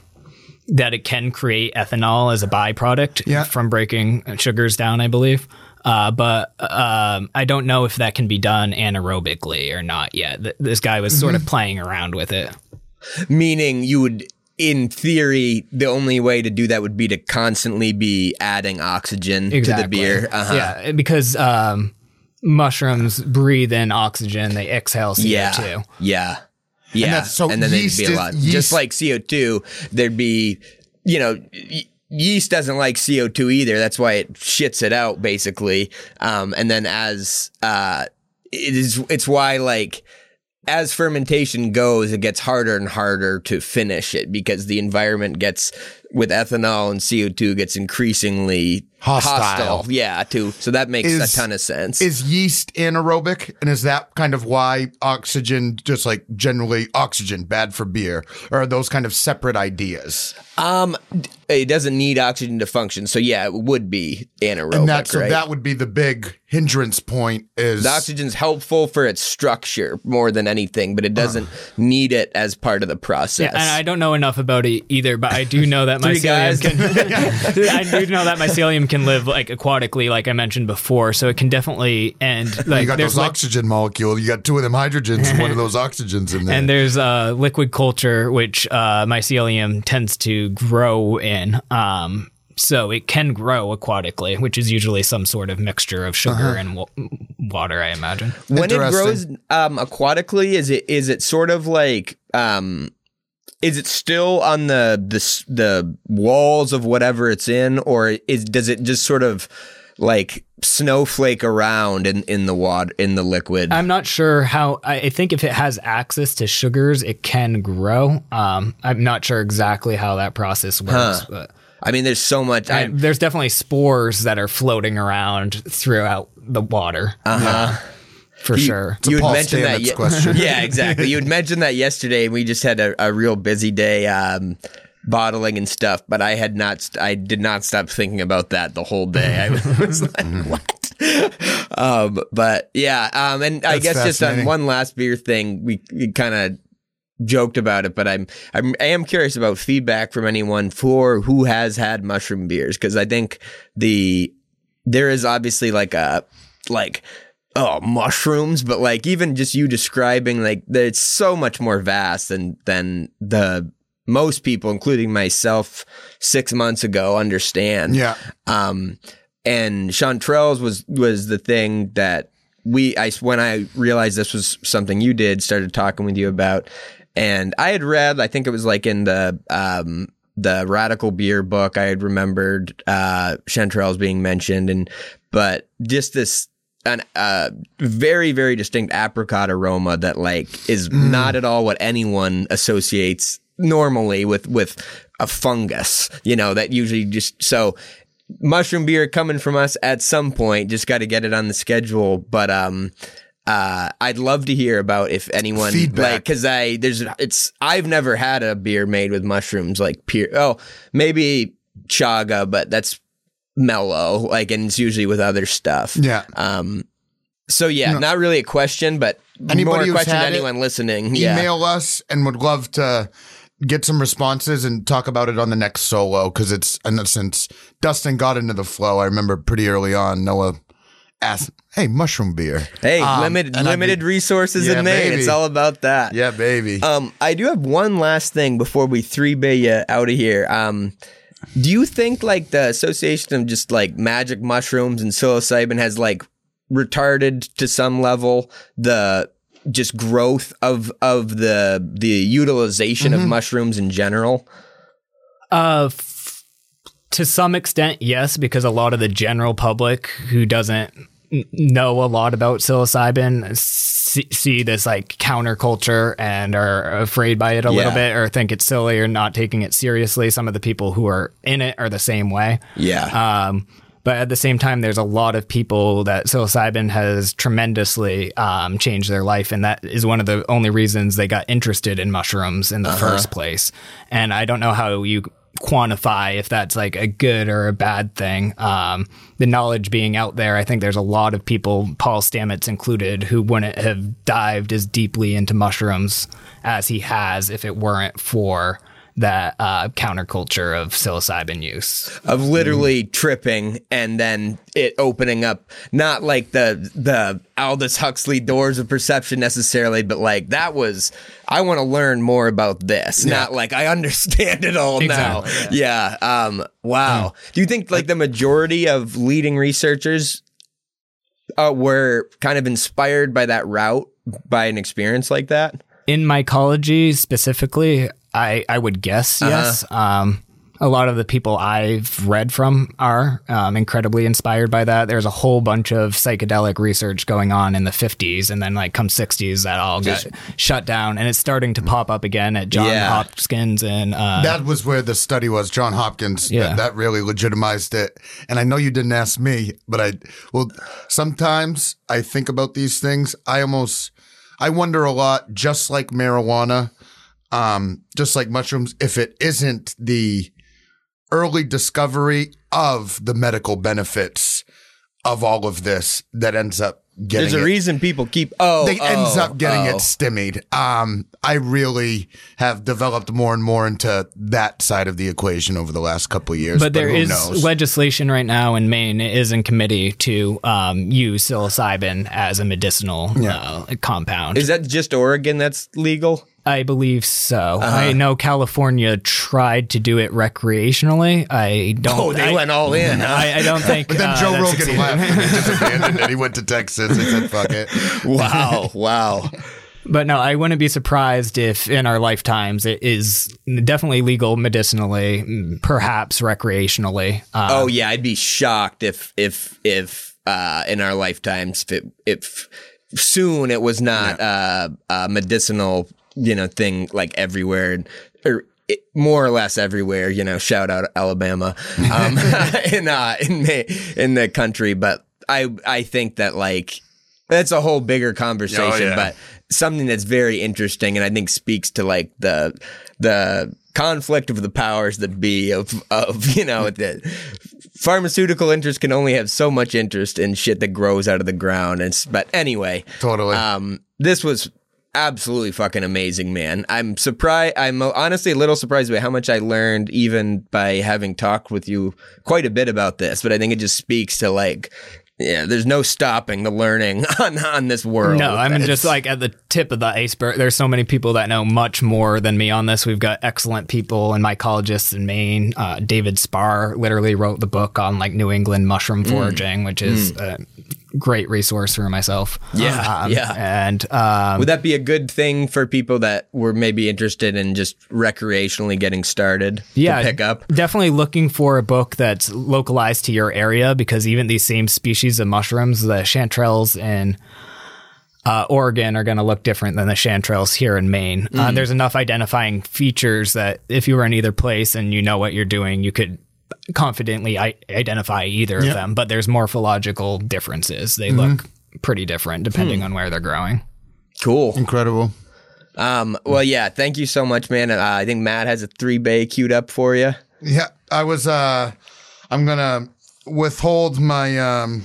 [0.69, 3.45] that it can create ethanol as a byproduct Yeah.
[3.45, 5.49] from breaking sugars down, I believe.
[5.85, 10.43] Uh, but um, I don't know if that can be done anaerobically or not yet.
[10.43, 11.21] Th- This guy was Mm-hmm.
[11.21, 12.51] sort of playing around with it.
[13.29, 14.27] Meaning you would,
[14.59, 19.51] in theory, the only way to do that would be to constantly be adding oxygen
[19.51, 20.29] to the beer.
[20.31, 20.55] Uh-huh.
[20.55, 21.95] Yeah, because um,
[22.43, 25.25] mushrooms breathe in oxygen, they exhale CO2.
[25.25, 25.83] Yeah.
[25.99, 26.37] Yeah.
[26.93, 27.05] Yeah.
[27.07, 28.35] And, that's- so then yeast they'd be a is- lot.
[28.35, 30.59] yeast- Just like CO2, there'd be,
[31.05, 33.79] you know, y- yeast doesn't like CO2 either.
[33.79, 35.91] That's why it shits it out basically.
[36.21, 38.07] Um, and then as, uh,
[38.53, 40.03] it is, it's why like,
[40.67, 45.73] as fermentation goes, it gets harder and harder to finish it because the environment gets
[46.13, 49.87] with ethanol and CO2 gets increasingly Hostile.
[49.89, 50.51] Yeah, too.
[50.53, 52.03] So that makes Is- a ton of sense.
[52.03, 53.55] Is yeast anaerobic?
[53.63, 58.25] And is that kind of why oxygen, just like generally oxygen, bad for beer?
[58.51, 60.35] Or are those kind of separate ideas?
[60.59, 60.97] Um,
[61.49, 65.21] it doesn't need oxygen to function, so yeah, it would be anaerobic, And that, so
[65.21, 65.31] right?
[65.31, 70.31] that would be the big hindrance point is the oxygen's helpful for its structure more
[70.31, 71.49] than anything, but it doesn't
[71.79, 73.53] need it as part of the process.
[73.55, 76.17] Yeah, and I don't know enough about it either, but I do know that Three
[76.17, 76.61] mycelium guys.
[76.61, 76.81] can.
[77.77, 81.13] I do know that mycelium can live like aquatically, like I mentioned before.
[81.13, 84.21] So it can definitely and like you got there's those like oxygen molecules.
[84.21, 86.57] You got two of them hydrogens and one of those oxygens in there.
[86.57, 91.61] and there's uh, liquid culture which uh, mycelium tends to grow in.
[91.71, 96.35] Um, so it can grow aquatically, which is usually some sort of mixture of sugar
[96.37, 96.59] Uh-huh.
[96.59, 96.85] and wa-
[97.39, 98.33] water, I imagine.
[98.49, 102.91] when it grows um, aquatically, is it is it sort of like um,
[103.63, 105.19] is it still on the the
[105.53, 109.49] the walls of whatever it's in, or is does it just sort of
[109.99, 113.73] like snowflake around in in the water in the liquid?
[113.73, 114.81] I'm not sure how.
[114.83, 118.23] I think if it has access to sugars, it can grow.
[118.33, 121.51] Um, I'm not sure exactly how that process works, but
[121.83, 122.71] I mean, there's so much.
[122.71, 127.15] I, there's definitely spores that are floating around throughout the water.
[127.25, 127.79] Uh-huh.
[128.41, 128.99] For sure.
[129.07, 129.81] you had Paul mentioned that.
[129.81, 130.37] Stamets ye- question.
[130.37, 131.09] yeah, exactly.
[131.09, 134.57] You had mentioned that yesterday, and we just had a, a real busy day um,
[135.05, 136.03] bottling and stuff.
[136.09, 136.81] But I had not.
[136.81, 139.47] st- I did not stop thinking about that the whole day.
[139.47, 140.93] I was like, what?
[141.79, 146.13] um, but yeah, um, and I guess just on one last beer thing, we, we
[146.13, 146.59] kind of
[147.25, 151.45] joked about it, but I'm, I'm I am curious about feedback from anyone for who
[151.45, 153.39] has had mushroom beers because I think
[153.77, 154.33] the
[154.85, 156.25] there is obviously like a
[156.69, 157.03] like
[157.57, 162.29] oh mushrooms but like even just you describing like that it's so much more vast
[162.29, 163.71] than than the
[164.07, 165.85] most people including myself
[166.19, 167.97] six months ago understand.
[167.97, 168.17] Yeah.
[168.47, 168.99] um
[169.45, 172.31] and chanterelles was was the thing that
[172.65, 176.69] we i when i realized this was something you did started talking with you about.
[177.17, 181.43] And i had read i think it was like in the um the radical beer
[181.43, 184.71] book i had remembered uh chanterelles being mentioned.
[184.71, 184.91] And
[185.31, 186.49] but just this
[186.87, 192.47] an uh very very distinct apricot aroma that like is not at all what anyone
[192.51, 194.77] associates normally with with
[195.21, 197.75] a fungus you know that usually just so
[198.41, 201.55] mushroom beer coming from us at some point just got to get it on the
[201.55, 202.91] schedule but um
[203.47, 206.13] uh i'd love to hear about if anyone Feedback.
[206.13, 210.29] like because i there's it's i've never had a beer made with mushrooms like pure
[210.35, 210.57] oh
[210.95, 211.55] maybe
[211.89, 213.01] chaga, but that's
[213.61, 214.19] mellow.
[214.19, 215.97] Like, and it's usually with other stuff.
[215.97, 216.25] Yeah.
[216.35, 216.85] Um.
[217.49, 221.17] So yeah, not really a question, but Anybody more question to had it, anyone listening.
[221.17, 221.33] Yeah.
[221.39, 223.11] email us and would love to
[223.67, 227.49] get some responses and talk about it on the next solo because it's and since
[227.81, 230.61] Dustin got into the flow, I remember pretty early on Noah
[231.23, 235.11] asked, "Hey, mushroom beer." Hey, Um, limited limited be- resources Yeah, in Maine.
[235.11, 235.17] baby.
[235.17, 236.15] It's all about that.
[236.15, 236.81] Yeah, baby.
[236.83, 240.47] Um, I do have one last thing before we three bay you out of here.
[240.49, 240.93] Um,
[241.61, 246.23] do you think like the association of just like magic mushrooms and psilocybin has like
[246.71, 249.31] retarded to some level the
[249.71, 253.23] just growth of of the the utilization Mm-hmm.
[253.23, 254.47] of mushrooms in general?
[255.51, 256.45] Uh, f-
[257.11, 260.95] to some extent, yes, because a lot of the general public who doesn't
[261.53, 267.65] know a lot about psilocybin see, see this like counterculture and are afraid by it
[267.65, 270.31] a little bit or think it's silly or not taking it seriously.
[270.31, 272.59] Some of the people who are in it are the same way.
[272.77, 273.49] Yeah.
[273.49, 273.67] Um,
[274.03, 278.79] but at the same time, there's a lot of people that psilocybin has tremendously um,
[278.79, 282.11] changed their life, and that is one of the only reasons they got interested in
[282.11, 283.73] mushrooms in the first place.
[284.11, 285.23] And I don't know how you
[285.59, 288.55] quantify if that's like a good or a bad thing.
[288.57, 289.07] Um,
[289.39, 293.25] the knowledge being out there, I think there's a lot of people, Paul Stamets included,
[293.25, 296.29] who wouldn't have dived as deeply into mushrooms
[296.65, 298.81] as he has if it weren't for
[299.21, 302.19] that uh, counterculture of psilocybin use.
[302.25, 308.79] of literally tripping and then it opening up not like the the Aldous Huxley doors
[308.79, 311.13] of perception necessarily, but like that was
[311.47, 313.25] I want to learn more about this.
[313.25, 315.45] Not like I understand it all now.
[315.71, 316.17] Yeah.
[316.23, 317.35] Um wow.
[317.53, 320.43] Do you think like the majority of leading researchers
[321.59, 324.09] uh, were kind of inspired by that route
[324.49, 325.83] by an experience like that?
[326.11, 329.85] in mycology specifically, I, I would guess yes.
[329.91, 330.43] Um,
[330.83, 335.09] a lot of the people I've read from are um, incredibly inspired by that.
[335.09, 338.95] There's a whole bunch of psychedelic research going on in the 50s, and then like
[338.95, 340.25] come 60s, that all got
[340.57, 343.11] shut down, and it's starting to pop up again at John Yeah.
[343.11, 346.51] Hopkins and uh, that was where the study was, John Hopkins.
[346.51, 346.69] Yeah.
[346.69, 348.17] That, that really legitimized it.
[348.49, 350.13] And I know you didn't ask me, but I,
[350.55, 350.71] well,
[351.09, 353.37] sometimes I think about these things.
[353.47, 354.13] I almost,
[354.59, 356.91] I wonder a lot, just like marijuana,
[357.53, 360.53] um, just like mushrooms, if it isn't the
[361.33, 364.65] early discovery of the medical benefits
[365.25, 368.87] of all of this that ends up getting There's a it reason people keep oh
[368.87, 369.97] they ends oh, up getting oh.
[369.97, 370.65] it stymied.
[370.73, 375.93] Um, I really have developed more and more into that side of the equation over
[375.93, 376.81] the last couple of years.
[376.81, 377.63] but there who is knows?
[377.63, 382.65] legislation right now in Maine it is in committee to um, use psilocybin as a
[382.65, 384.57] medicinal uh, compound.
[384.57, 386.47] Is that just Oregon that's legal?
[386.71, 387.59] I believe so.
[387.59, 387.97] Uh-huh.
[387.97, 391.47] I know California tried to do it recreationally.
[391.51, 392.19] I don't.
[392.19, 393.21] Oh, they I, went all in.
[393.21, 393.27] Huh?
[393.29, 394.09] I, I don't think.
[394.09, 396.31] but then uh, Joe that Rogan left and he just abandoned it.
[396.31, 397.17] He went to Texas.
[397.17, 397.89] He said, "Fuck it."
[398.25, 399.51] wow, wow.
[400.07, 403.47] But no, I wouldn't be surprised if in our lifetimes it is
[403.85, 407.43] definitely legal medicinally, mm, perhaps recreationally.
[407.53, 412.13] Uh, Oh yeah, I'd be shocked if if if uh, in our lifetimes if it,
[412.27, 412.69] if
[413.15, 418.05] soon it was not uh, a medicinal you know thing like everywhere
[418.45, 420.31] or it, more or less everywhere.
[420.31, 421.75] You know, shout out Alabama
[422.13, 422.39] um,
[422.93, 427.01] in uh, in the in the country, but I I think that like
[427.49, 429.17] that's a whole bigger conversation, yeah.
[429.17, 429.37] but
[429.71, 432.77] something that's very interesting and I think speaks to like the
[433.19, 437.21] the conflict of the powers that be of of you know the
[437.97, 441.53] pharmaceutical interest can only have so much interest in shit that grows out of the
[441.53, 443.57] ground and but anyway Totally.
[443.57, 444.71] um this was
[445.15, 449.59] absolutely fucking amazing man i'm surprised i'm honestly a little surprised by how much i
[449.59, 452.15] learned even by having talked with you
[452.45, 454.93] quite a bit about this but i think it just speaks to like
[455.41, 459.27] yeah there's no stopping the learning on on this world No, I'm It's- just like
[459.27, 460.59] at the tip of the iceberg.
[460.59, 463.07] There's so many people that know much more than me on this.
[463.07, 465.73] We've got excellent people and mycologists in Maine.
[465.79, 469.31] Uh, David Spahr literally wrote the book on like New England mushroom Mm.
[469.31, 470.59] foraging, which is a
[471.19, 472.59] great resource for myself.
[472.75, 473.55] Yeah, Um, yeah.
[473.57, 477.75] And um, Would that be a good thing for people that were maybe interested in
[477.75, 480.67] just recreationally getting started yeah, to pick up?
[480.69, 485.41] Definitely looking for a book that's localized to your area because even these same species
[485.41, 487.37] of mushrooms, the chanterelles in
[488.45, 491.49] uh, Oregon, are going to look different than the chanterelles here in Maine.
[491.53, 491.59] Mm.
[491.59, 495.39] Uh, there's enough identifying features that if you were in either place and you know
[495.39, 496.39] what you're doing, you could
[496.95, 499.15] confidently I- identify either of them.
[499.15, 501.17] But there's morphological differences.
[501.17, 501.39] They Mm-hmm.
[501.41, 501.65] look
[502.03, 502.71] pretty different Hmm.
[502.71, 503.83] depending on where they're growing.
[504.43, 504.77] Cool.
[504.77, 505.33] Incredible.
[505.97, 507.91] Um, well, yeah, thank you so much, man.
[507.91, 510.33] Uh, I think Matt has a three bay queued up for you.
[510.63, 511.47] Yeah, I was.
[511.47, 511.93] uh
[512.51, 513.09] I'm gonna
[513.47, 515.05] withhold my um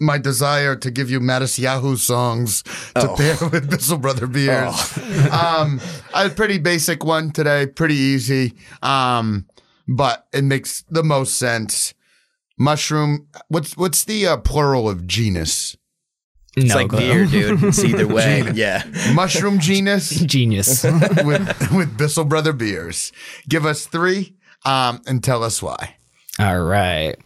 [0.00, 2.62] my desire to give you Mattis Yahoo songs
[2.94, 4.98] to pair with Bissell Brother beers.
[5.30, 5.80] um,
[6.12, 8.54] I had a pretty basic one today, pretty easy.
[8.82, 9.46] Um,
[9.88, 11.94] but it makes the most sense.
[12.58, 13.26] Mushroom.
[13.48, 15.76] What's what's the uh, plural of genus?
[16.56, 17.64] It's No, like but- beer, dude.
[17.64, 18.44] It's either way.
[18.54, 18.84] yeah.
[19.12, 20.10] Mushroom genus.
[20.24, 20.84] Genius.
[21.24, 23.10] with with Bissell Brother beers.
[23.48, 25.96] Give us three, um, and tell us why.
[26.38, 27.16] All right.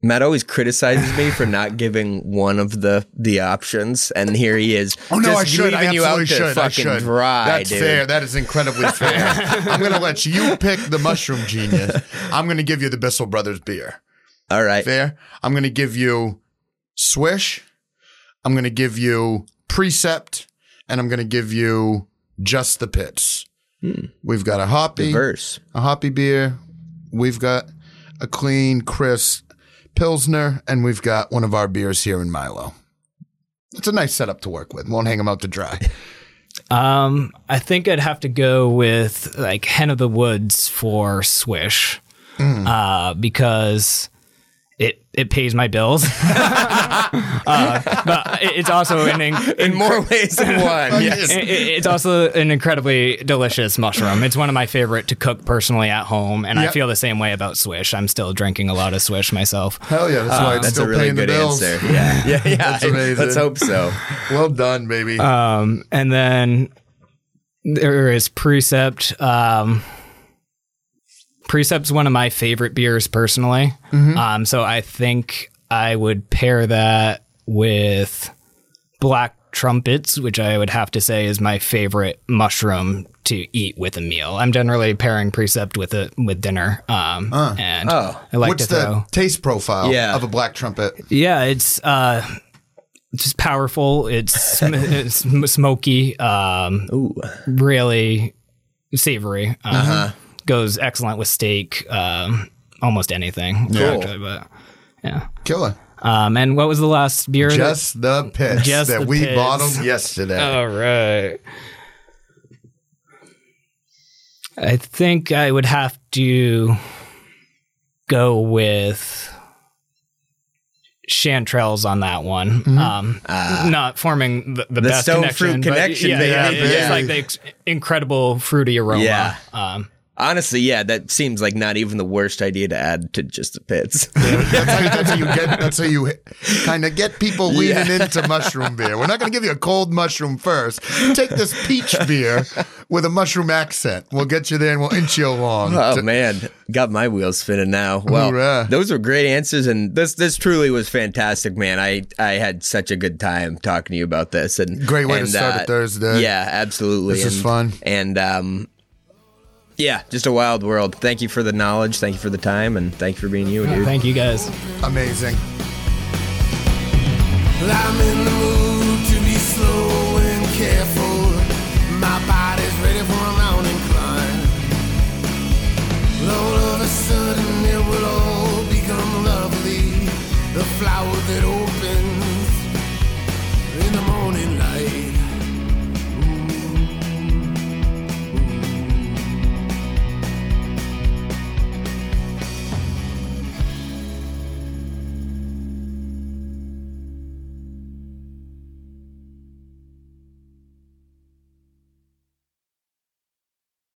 [0.00, 4.76] Matt always criticizes me for not giving one of the the options, and here he
[4.76, 4.94] is.
[5.10, 5.74] Oh no, just I should.
[5.74, 6.56] I you out to should.
[6.56, 7.00] I should.
[7.00, 7.80] dry, That's dude.
[7.80, 8.06] fair.
[8.06, 9.32] That is incredibly fair.
[9.68, 12.00] I'm gonna let you pick the mushroom genius.
[12.32, 14.00] I'm gonna give you the Bissell Brothers beer.
[14.50, 14.84] All right.
[14.84, 15.16] Fair.
[15.42, 16.40] I'm gonna give you
[16.94, 17.64] Swish.
[18.44, 20.46] I'm gonna give you Precept,
[20.88, 22.06] and I'm gonna give you
[22.40, 23.46] just the pits.
[23.80, 24.06] Hmm.
[24.22, 25.58] We've got a hoppy, Verse.
[25.74, 26.56] a hoppy beer.
[27.12, 27.64] We've got
[28.20, 29.47] a clean, crisp
[29.98, 32.72] Pilsner, and we've got one of our beers here in Milo.
[33.74, 34.88] It's a nice setup to work with.
[34.88, 35.80] Won't hang them out to dry.
[36.70, 42.00] Um, I think I'd have to go with like Hen of the Woods for Swish,
[42.38, 44.08] uh, because
[44.78, 46.04] it it pays my bills.
[46.22, 51.02] uh, but it- it's also an in, In more ways than one.
[51.02, 51.30] Yes.
[51.30, 54.22] it- it- it's also an incredibly delicious mushroom.
[54.22, 57.18] It's one of my favorite to cook personally at home, and I feel the same
[57.18, 57.94] way about Swish.
[57.94, 59.78] I'm still drinking a lot of Swish myself.
[59.82, 61.62] Hell yeah, that's why it's That's still a really paying the good bills.
[61.62, 61.86] answer.
[61.92, 62.22] Yeah.
[62.26, 62.42] Yeah.
[62.44, 62.56] Yeah.
[62.56, 63.24] That's amazing.
[63.24, 63.92] Let's hope so.
[64.30, 65.18] Well done, baby.
[65.18, 66.72] Um, and then
[67.64, 69.20] there is Precept.
[69.20, 69.82] Um,
[71.48, 73.72] Precept's one of my favorite beers personally.
[73.92, 78.30] Um, so I think I would pair that with
[79.00, 83.96] Black Trumpets, which I would have to say is my favorite mushroom to eat with
[83.96, 84.36] a meal.
[84.36, 86.82] I'm generally pairing Precept with it with dinner.
[86.88, 88.20] Um, and Oh.
[88.32, 90.14] I like What's to the taste profile Yeah.
[90.14, 90.94] of a black trumpet?
[91.08, 92.24] Yeah, it's uh,
[93.14, 94.06] just powerful.
[94.06, 96.18] It's, sm- it's smoky.
[96.18, 97.14] Um, Ooh.
[97.46, 98.34] really
[98.94, 99.56] savory.
[99.64, 100.12] Um,
[100.48, 101.84] Goes excellent with steak.
[101.90, 102.50] Um,
[102.80, 103.68] almost anything.
[103.70, 103.82] Cool.
[104.02, 104.48] actually, but
[105.04, 105.28] yeah.
[105.44, 105.76] Killer.
[106.00, 107.50] Um, and what was the last beer?
[107.50, 109.34] that- Just the piss Just that the we piss.
[109.36, 110.40] bottled yesterday.
[110.40, 111.38] All right.
[114.56, 116.74] I think I would have to
[118.08, 119.32] go with
[121.10, 122.64] chanterelles on that one.
[122.78, 126.30] Um, not forming the, the, The best stone connection, fruit connection, Yeah, baby.
[126.32, 126.90] yeah, it's Yeah.
[126.90, 129.04] like the ex- incredible fruity aroma.
[129.04, 129.36] Yeah.
[129.52, 133.54] Um, Honestly, yeah, that seems like not even the worst idea to add to just
[133.54, 134.06] the pits.
[134.14, 135.60] that's, how, that's how you get.
[135.60, 136.10] That's how you
[136.64, 138.98] kind of get people leaning into mushroom beer.
[138.98, 140.82] We're not going to give you a cold mushroom first.
[141.14, 142.44] Take this peach beer
[142.88, 144.06] with a mushroom accent.
[144.12, 145.74] We'll get you there and we'll inch you along.
[145.76, 147.98] Oh To- man, got my wheels spinning now.
[148.04, 148.66] Well, Hoorah.
[148.70, 151.78] those were great answers, and this this truly was fantastic, man.
[151.78, 155.16] I I had such a good time talking to you about this, and Great way
[155.16, 156.22] to and, start a uh, Thursday.
[156.22, 157.14] Yeah, absolutely.
[157.14, 157.72] This is fun.
[157.82, 158.68] and um,
[159.78, 160.96] yeah, just a wild world.
[160.96, 161.98] Thank you for the knowledge.
[161.98, 163.84] Thank you for the time, and thank you for being you, dude.
[163.84, 164.50] thank you guys.
[164.82, 165.36] Amazing.